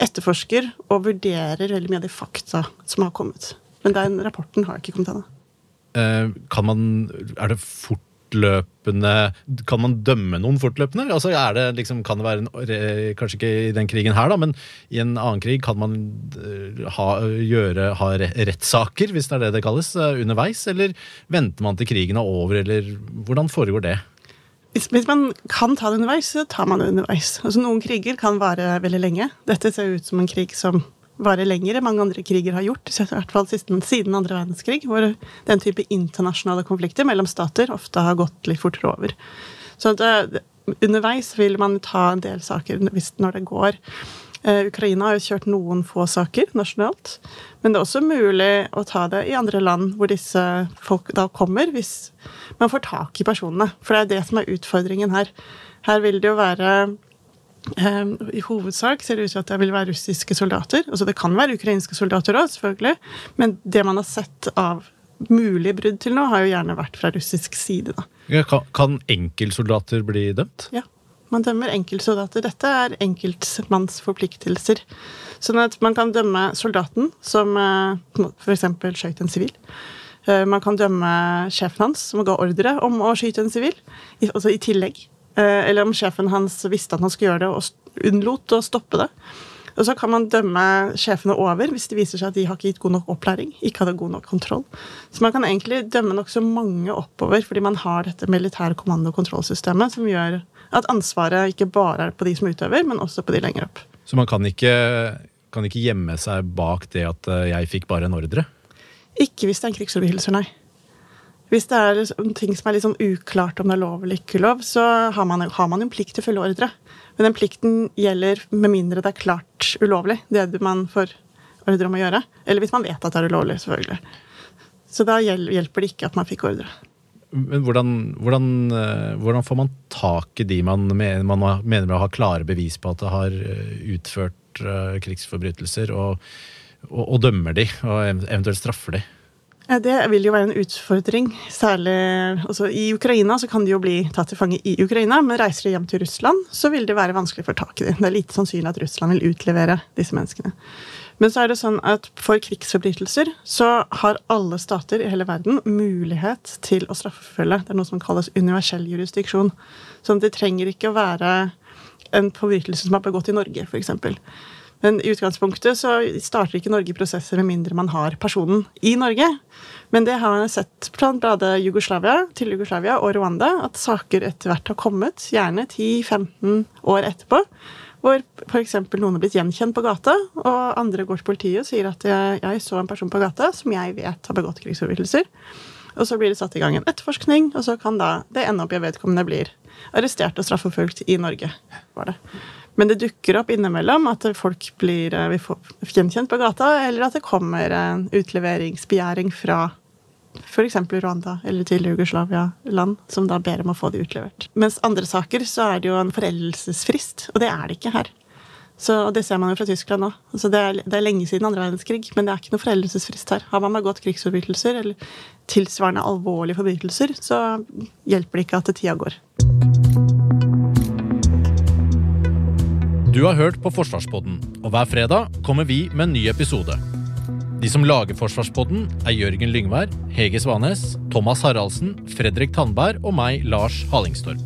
etterforsker 0.02 0.72
og 0.88 1.04
vurderer 1.10 1.68
veldig 1.68 1.92
mye 1.92 2.00
av 2.00 2.08
de 2.08 2.12
fakta 2.12 2.64
som 2.88 3.06
har 3.06 3.14
kommet. 3.14 3.52
Men 3.84 3.96
den 3.96 4.18
rapporten 4.24 4.66
har 4.68 4.80
ikke 4.80 4.96
kommet 4.96 5.12
ennå. 5.12 5.28
Eh, 5.94 6.32
kan 6.50 6.66
man 6.66 6.80
Er 7.38 7.48
det 7.52 7.60
fort 7.60 8.02
fortløpende 8.34 9.32
Kan 9.68 9.82
man 9.82 9.96
dømme 10.04 10.40
noen 10.42 10.58
fortløpende? 10.60 11.12
Altså 11.12 11.32
er 11.32 11.54
det 11.54 11.66
liksom, 11.78 12.02
kan 12.04 12.18
det 12.18 12.26
være 12.26 12.44
en, 12.44 13.14
Kanskje 13.18 13.38
ikke 13.38 13.52
i 13.68 13.74
den 13.74 13.88
krigen 13.90 14.14
her, 14.14 14.28
da, 14.28 14.36
men 14.36 14.54
i 14.90 15.00
en 15.02 15.16
annen 15.16 15.42
krig 15.42 15.62
kan 15.64 15.78
man 15.78 15.94
eh, 16.38 16.84
ha, 16.96 17.06
gjøre, 17.24 17.92
ha 17.98 18.08
rettssaker, 18.18 19.12
hvis 19.14 19.28
det 19.30 19.36
er 19.36 19.44
det 19.46 19.52
det 19.56 19.62
kalles, 19.64 19.94
eh, 19.96 20.20
underveis? 20.22 20.64
Eller 20.70 20.94
venter 21.32 21.64
man 21.64 21.78
til 21.78 21.88
krigen 21.88 22.18
er 22.20 22.26
over, 22.26 22.60
eller 22.62 22.88
hvordan 23.26 23.50
foregår 23.52 23.84
det? 23.84 23.94
Hvis, 24.74 24.88
hvis, 24.90 25.06
man 25.06 25.28
kan 25.52 25.76
ta 25.78 25.90
det 25.90 26.00
underveis, 26.00 26.32
så 26.34 26.44
tar 26.50 26.68
man 26.70 26.82
det 26.82 26.90
underveis. 26.92 27.38
Altså, 27.44 27.62
noen 27.62 27.82
kriger 27.84 28.18
kan 28.20 28.40
vare 28.42 28.76
veldig 28.82 29.00
lenge. 29.02 29.30
Dette 29.50 29.72
ser 29.74 29.94
ut 29.94 30.06
som 30.08 30.22
en 30.22 30.30
krig 30.30 30.54
som 30.58 30.82
varer 31.22 31.46
lenger 31.46 31.78
enn 31.78 31.86
mange 31.86 32.02
andre 32.02 32.24
kriger 32.26 32.56
har 32.56 32.64
gjort. 32.66 32.90
I 32.90 33.06
hvert 33.10 33.34
fall 33.34 33.46
siden 33.50 34.16
andre 34.16 34.38
verdenskrig, 34.40 34.82
hvor 34.88 35.06
den 35.48 35.62
type 35.62 35.86
internasjonale 35.88 36.66
konflikter 36.66 37.06
mellom 37.06 37.28
stater 37.30 37.70
ofte 37.74 38.02
har 38.02 38.18
gått 38.18 38.50
litt 38.50 38.62
fortere 38.62 38.90
over. 38.90 39.14
Så 39.78 39.94
det, 39.98 40.42
underveis 40.80 41.34
vil 41.38 41.58
man 41.60 41.78
ta 41.84 42.10
en 42.12 42.24
del 42.24 42.42
saker 42.42 42.82
når 42.84 43.38
det 43.38 43.48
går. 43.50 43.80
Uh, 44.44 44.66
Ukraina 44.68 45.08
har 45.08 45.16
jo 45.16 45.24
kjørt 45.24 45.46
noen 45.48 45.80
få 45.88 46.04
saker 46.10 46.50
nasjonalt. 46.58 47.16
Men 47.62 47.72
det 47.72 47.80
er 47.80 47.86
også 47.86 48.02
mulig 48.04 48.52
å 48.76 48.84
ta 48.84 49.06
det 49.08 49.22
i 49.30 49.36
andre 49.38 49.62
land 49.62 49.94
hvor 49.96 50.10
disse 50.12 50.42
folk 50.84 51.08
da 51.16 51.30
kommer, 51.32 51.72
hvis 51.72 52.12
man 52.60 52.72
får 52.72 52.84
tak 52.90 53.22
i 53.22 53.26
personene. 53.26 53.70
For 53.80 53.96
det 53.96 54.02
er 54.02 54.12
det 54.12 54.26
som 54.28 54.42
er 54.42 54.50
utfordringen 54.52 55.14
her. 55.16 55.32
Her 55.88 56.04
vil 56.04 56.20
det 56.20 56.28
jo 56.28 56.36
være 56.36 56.74
I 57.74 58.42
hovedsak 58.44 59.02
ser 59.02 59.16
det 59.16 59.28
ut 59.28 59.32
til 59.32 59.40
at 59.40 59.52
det 59.52 59.60
vil 59.62 59.72
være 59.72 59.88
russiske 59.92 60.36
soldater. 60.36 60.84
Altså 60.88 61.06
Det 61.08 61.16
kan 61.16 61.36
være 61.36 61.56
ukrainske 61.56 61.96
soldater 61.96 62.36
òg, 62.36 62.50
selvfølgelig. 62.52 62.96
Men 63.40 63.56
det 63.64 63.84
man 63.88 64.00
har 64.00 64.08
sett 64.08 64.50
av 64.54 64.84
mulige 65.30 65.76
brudd 65.78 66.00
til 66.02 66.16
nå, 66.16 66.26
har 66.28 66.44
jo 66.44 66.50
gjerne 66.52 66.76
vært 66.76 66.98
fra 67.00 67.12
russisk 67.14 67.56
side. 67.56 67.94
da. 67.96 68.04
Ja, 68.32 68.44
kan, 68.48 68.66
kan 68.76 68.98
enkeltsoldater 69.08 70.04
bli 70.06 70.26
dømt? 70.36 70.68
Ja, 70.74 70.84
man 71.32 71.44
dømmer 71.46 71.72
enkeltsoldater. 71.72 72.44
Dette 72.44 72.70
er 72.84 72.96
enkeltmannsforpliktelser. 73.04 74.84
Sånn 75.44 75.60
at 75.62 75.78
man 75.84 75.96
kan 75.96 76.12
dømme 76.14 76.50
soldaten 76.58 77.10
som 77.24 77.56
eh, 77.60 78.24
f.eks. 78.44 78.66
skøyt 79.00 79.24
en 79.24 79.32
sivil. 79.32 79.52
Eh, 80.28 80.44
man 80.48 80.62
kan 80.64 80.78
dømme 80.80 81.14
sjefen 81.52 81.88
hans 81.88 82.04
som 82.12 82.24
ga 82.26 82.36
ordre 82.40 82.76
om 82.84 83.00
å 83.04 83.14
skyte 83.18 83.44
en 83.44 83.52
sivil, 83.52 83.76
altså 84.30 84.52
i 84.52 84.60
tillegg. 84.62 85.06
Eh, 85.34 85.68
eller 85.68 85.82
om 85.82 85.94
sjefen 85.96 86.30
hans 86.30 86.60
visste 86.70 86.96
at 86.96 87.02
han 87.02 87.12
skulle 87.12 87.32
gjøre 87.32 87.46
det, 87.46 87.50
og 87.50 88.06
unnlot 88.10 88.54
å 88.54 88.62
stoppe 88.62 89.04
det. 89.04 89.10
Og 89.74 89.86
så 89.88 89.94
kan 89.98 90.12
man 90.12 90.28
dømme 90.30 90.94
sjefene 91.00 91.34
over 91.34 91.72
hvis 91.72 91.88
det 91.90 91.98
viser 91.98 92.20
seg 92.20 92.30
at 92.30 92.36
de 92.36 92.44
har 92.46 92.58
ikke 92.58 92.70
gitt 92.70 92.82
god 92.82 92.94
nok 92.94 93.10
opplæring. 93.16 93.50
ikke 93.58 93.82
hadde 93.82 93.96
god 93.98 94.12
nok 94.14 94.28
kontroll. 94.30 94.62
Så 95.10 95.24
man 95.24 95.34
kan 95.34 95.46
egentlig 95.46 95.82
dømme 95.90 96.14
nokså 96.14 96.42
mange 96.44 96.94
oppover, 96.94 97.42
fordi 97.42 97.64
man 97.64 97.78
har 97.82 98.06
dette 98.06 98.30
militære 98.30 98.78
kommando- 98.78 99.10
og 99.10 99.18
kontrollsystemet 99.18 99.96
som 99.96 100.06
gjør 100.06 100.42
at 100.74 100.90
ansvaret 100.90 101.54
ikke 101.54 101.70
bare 101.74 102.08
er 102.08 102.14
på 102.14 102.26
de 102.28 102.36
som 102.38 102.48
utøver, 102.48 102.86
men 102.86 103.02
også 103.02 103.26
på 103.26 103.34
de 103.34 103.42
lenger 103.42 103.66
opp. 103.66 103.82
Så 104.06 104.18
man 104.18 104.28
kan 104.30 104.46
ikke, 104.46 104.74
kan 105.50 105.66
ikke 105.66 105.82
gjemme 105.82 106.18
seg 106.18 106.46
bak 106.54 106.86
det 106.94 107.06
at 107.08 107.30
eh, 107.30 107.50
jeg 107.50 107.70
fikk 107.72 107.88
bare 107.90 108.06
en 108.06 108.14
ordre? 108.14 108.46
Ikke 109.18 109.48
hvis 109.48 109.62
det 109.62 109.68
er 109.68 109.72
en 109.72 109.78
krigsforbrytelser, 109.78 110.34
nei. 110.34 110.46
Hvis 111.54 111.68
det 111.70 111.78
er 111.78 111.98
ting 112.34 112.56
som 112.58 112.66
er 112.66 112.74
litt 112.74 112.82
sånn 112.82 112.96
uklart 112.98 113.60
om 113.62 113.70
det 113.70 113.76
er 113.76 113.82
lov 113.84 114.02
eller 114.02 114.18
ikke 114.18 114.40
lov, 114.42 114.64
så 114.66 114.82
har 115.14 115.26
man, 115.30 115.44
har 115.46 115.68
man 115.70 115.84
en 115.84 115.90
plikt 115.92 116.16
til 116.16 116.24
å 116.24 116.26
følge 116.26 116.46
ordre. 116.48 116.68
Men 117.14 117.28
den 117.28 117.36
plikten 117.36 117.76
gjelder 117.94 118.42
med 118.50 118.72
mindre 118.72 119.04
det 119.04 119.12
er 119.12 119.20
klart 119.20 119.68
ulovlig, 119.78 120.18
det 120.34 120.48
man 120.64 120.88
får 120.90 121.12
ordre 121.70 121.86
om 121.86 121.94
å 121.94 122.00
gjøre. 122.00 122.24
Eller 122.42 122.64
hvis 122.64 122.74
man 122.74 122.82
vet 122.88 122.98
at 122.98 123.14
det 123.14 123.22
er 123.22 123.30
ulovlig, 123.30 123.60
selvfølgelig. 123.62 124.00
Så 124.90 125.06
da 125.06 125.20
hjelper 125.22 125.84
det 125.84 125.92
ikke 125.92 126.10
at 126.10 126.18
man 126.18 126.26
fikk 126.26 126.42
ordre. 126.50 126.66
Men 127.34 127.62
hvordan, 127.66 127.94
hvordan, 128.18 128.50
eh, 128.74 129.14
hvordan 129.22 129.46
får 129.46 129.62
man 129.62 129.70
tak 129.94 130.42
i 130.42 130.46
de 130.50 130.60
man 130.66 130.90
mener, 130.90 131.22
man 131.26 131.62
mener 131.62 131.94
å 131.94 132.02
ha 132.02 132.10
klare 132.10 132.46
bevis 132.46 132.78
på 132.82 132.90
at 132.90 133.02
det 133.02 133.14
har 133.14 133.34
eh, 133.34 133.72
utført 133.94 134.62
uh, 134.62 134.98
krigsforbrytelser, 135.02 135.90
og, 135.94 136.22
og, 136.90 137.02
og 137.04 137.22
dømmer 137.22 137.54
de, 137.54 137.66
og 137.86 138.06
eventuelt 138.10 138.58
straffer 138.58 138.98
de? 138.98 139.06
Det 139.64 139.94
vil 140.12 140.26
jo 140.26 140.32
være 140.34 140.50
en 140.50 140.58
utfordring. 140.60 141.30
Særlig 141.48 141.94
altså, 142.44 142.66
I 142.68 142.90
Ukraina 142.92 143.38
så 143.40 143.48
kan 143.48 143.64
de 143.64 143.72
jo 143.72 143.80
bli 143.80 144.02
tatt 144.12 144.28
til 144.28 144.36
fange 144.36 144.58
i 144.60 144.74
Ukraina, 144.84 145.22
men 145.24 145.40
reiser 145.40 145.68
de 145.68 145.72
hjem 145.72 145.86
til 145.88 146.02
Russland, 146.02 146.42
så 146.52 146.68
vil 146.72 146.84
det 146.84 146.96
være 146.98 147.16
vanskelig 147.16 147.46
å 147.46 147.48
få 147.48 147.56
tak 147.56 147.80
i 147.80 147.86
dem. 147.88 147.96
Det 147.96 148.10
er 148.10 148.16
lite 148.18 148.36
sannsynlig 148.36 148.74
at 148.74 148.82
Russland 148.82 149.16
vil 149.16 149.32
utlevere 149.32 149.78
disse 149.96 150.16
menneskene. 150.16 150.52
Men 151.22 151.32
så 151.32 151.44
er 151.44 151.48
det 151.48 151.56
sånn 151.60 151.78
at 151.86 152.10
for 152.20 152.42
krigsforbrytelser 152.42 153.30
så 153.46 153.70
har 154.02 154.20
alle 154.32 154.58
stater 154.60 155.00
i 155.00 155.08
hele 155.08 155.24
verden 155.28 155.62
mulighet 155.64 156.58
til 156.66 156.84
å 156.90 156.96
straffeforfølge. 156.98 157.62
Det 157.64 157.72
er 157.72 157.78
noe 157.78 157.88
som 157.88 158.02
kalles 158.02 158.32
universell 158.36 158.84
jurisdiksjon. 158.90 159.52
Sånn 160.04 160.20
at 160.20 160.26
det 160.26 160.34
trenger 160.36 160.68
ikke 160.68 160.90
å 160.90 160.98
være 160.98 161.30
en 162.14 162.28
forbrytelse 162.34 162.88
som 162.88 162.98
er 162.98 163.04
begått 163.06 163.30
i 163.30 163.36
Norge, 163.36 163.64
f.eks. 163.64 163.94
Men 164.84 164.98
i 165.00 165.14
utgangspunktet 165.14 165.78
så 165.80 165.94
starter 166.20 166.58
ikke 166.58 166.72
Norge 166.72 166.94
prosesser 166.96 167.40
med 167.40 167.48
mindre 167.48 167.76
man 167.78 167.88
har 167.88 168.18
personen 168.20 168.66
i 168.84 168.92
Norge. 169.00 169.30
Men 169.94 170.04
det 170.04 170.18
har 170.20 170.36
man 170.36 170.50
sett 170.52 170.90
både 170.98 171.54
Jugoslavia, 171.64 172.26
til 172.36 172.52
Jugoslavia 172.52 172.98
og 173.00 173.14
Rwanda, 173.16 173.48
at 173.64 173.80
saker 173.80 174.26
etter 174.28 174.52
hvert 174.52 174.68
har 174.68 174.76
kommet, 174.76 175.24
gjerne 175.32 175.64
10-15 175.64 176.66
år 176.84 177.08
etterpå, 177.08 177.40
hvor 178.04 178.20
f.eks. 178.50 178.76
noen 178.76 179.16
har 179.16 179.22
blitt 179.22 179.38
gjenkjent 179.38 179.72
på 179.72 179.84
gata, 179.86 180.12
og 180.36 180.76
andre 180.76 181.06
går 181.08 181.22
til 181.22 181.28
politiet 181.30 181.62
og 181.62 181.70
sier 181.70 181.88
at 181.88 182.04
jeg, 182.04 182.42
jeg 182.42 182.60
så 182.60 182.76
en 182.76 182.90
person 182.90 183.08
på 183.08 183.22
gata 183.22 183.54
som 183.56 183.72
jeg 183.72 183.96
vet 183.96 184.28
har 184.28 184.36
begått 184.36 184.60
krigsforbrytelser. 184.60 185.24
Og 185.94 186.08
så 186.10 186.18
blir 186.20 186.32
det 186.32 186.36
satt 186.36 186.56
i 186.58 186.60
gang 186.60 186.76
en 186.76 186.84
etterforskning, 186.90 187.54
og 187.54 187.64
så 187.64 187.78
kan 187.80 187.96
da 187.96 188.18
det 188.34 188.44
ende 188.50 188.66
opp 188.66 188.74
i 188.74 188.80
at 188.80 188.84
vedkommende 188.84 189.24
blir 189.24 189.52
arrestert 189.96 190.36
og 190.36 190.44
straffeforfulgt 190.44 191.06
i 191.06 191.16
Norge. 191.22 191.48
var 191.94 192.10
det. 192.10 192.16
Men 192.74 192.90
det 192.90 192.98
dukker 193.02 193.38
opp 193.38 193.52
innimellom 193.54 194.08
at 194.10 194.26
folk 194.38 194.72
blir 194.82 195.14
eh, 195.14 195.48
gjenkjent 195.94 196.30
på 196.30 196.40
gata, 196.40 196.72
eller 196.88 197.06
at 197.06 197.16
det 197.18 197.24
kommer 197.26 197.70
en 197.70 198.08
utleveringsbegjæring 198.12 199.30
fra 199.34 199.68
f.eks. 200.42 200.76
Rwanda 200.90 201.38
eller 201.44 201.64
til 201.64 201.86
Jugoslavia-land, 201.86 202.96
som 203.08 203.28
da 203.30 203.38
ber 203.38 203.62
om 203.62 203.70
å 203.70 203.78
få 203.78 203.92
det 203.94 204.02
utlevert. 204.06 204.48
Mens 204.58 204.80
andre 204.86 205.06
saker 205.06 205.46
så 205.46 205.70
er 205.74 205.82
det 205.82 205.92
jo 205.92 206.00
en 206.00 206.12
foreldelsesfrist, 206.14 207.28
og 207.34 207.42
det 207.42 207.50
er 207.52 207.66
det 207.68 207.78
ikke 207.78 207.94
her. 207.94 208.10
Så, 208.76 208.96
og 209.06 209.14
Det 209.14 209.22
ser 209.22 209.38
man 209.38 209.52
jo 209.52 209.58
fra 209.60 209.68
Tyskland 209.68 210.02
nå. 210.02 210.10
Altså 210.34 210.50
det, 210.50 210.58
er, 210.60 210.80
det, 210.82 210.96
er, 210.96 211.04
lenge 211.04 211.28
siden 211.30 211.46
andre 211.46 211.62
verdenskrig, 211.62 212.10
men 212.16 212.26
det 212.26 212.34
er 212.34 212.42
ikke 212.42 212.56
noe 212.56 212.64
foreldelsesfrist 212.64 213.36
her. 213.36 213.46
Har 213.52 213.62
man 213.62 213.78
begått 213.78 214.02
krigsforbrytelser 214.02 214.82
eller 214.82 215.14
tilsvarende 215.50 216.02
alvorlige 216.02 216.58
forbrytelser, 216.58 217.14
så 217.20 217.40
hjelper 218.10 218.40
det 218.40 218.48
ikke 218.48 218.62
at 218.64 218.74
tida 218.74 218.98
går. 218.98 220.23
Du 223.14 223.20
har 223.22 223.36
hørt 223.38 223.60
på 223.62 223.70
Forsvarspodden, 223.70 224.40
og 224.64 224.72
hver 224.74 224.88
fredag 224.90 225.36
kommer 225.46 225.62
vi 225.68 225.84
med 225.94 226.08
en 226.08 226.14
ny 226.16 226.24
episode. 226.32 226.74
De 227.62 227.68
som 227.70 227.86
lager 227.86 228.18
Forsvarspodden, 228.18 228.88
er 229.06 229.14
Jørgen 229.14 229.52
Lyngvær, 229.54 229.86
Hege 230.16 230.40
Svanes, 230.42 230.82
Thomas 231.14 231.44
Haraldsen, 231.46 231.94
Fredrik 232.16 232.50
Tandberg 232.56 232.98
og 233.06 233.14
meg, 233.14 233.46
Lars 233.46 233.84
Hallingstorp. 233.94 234.42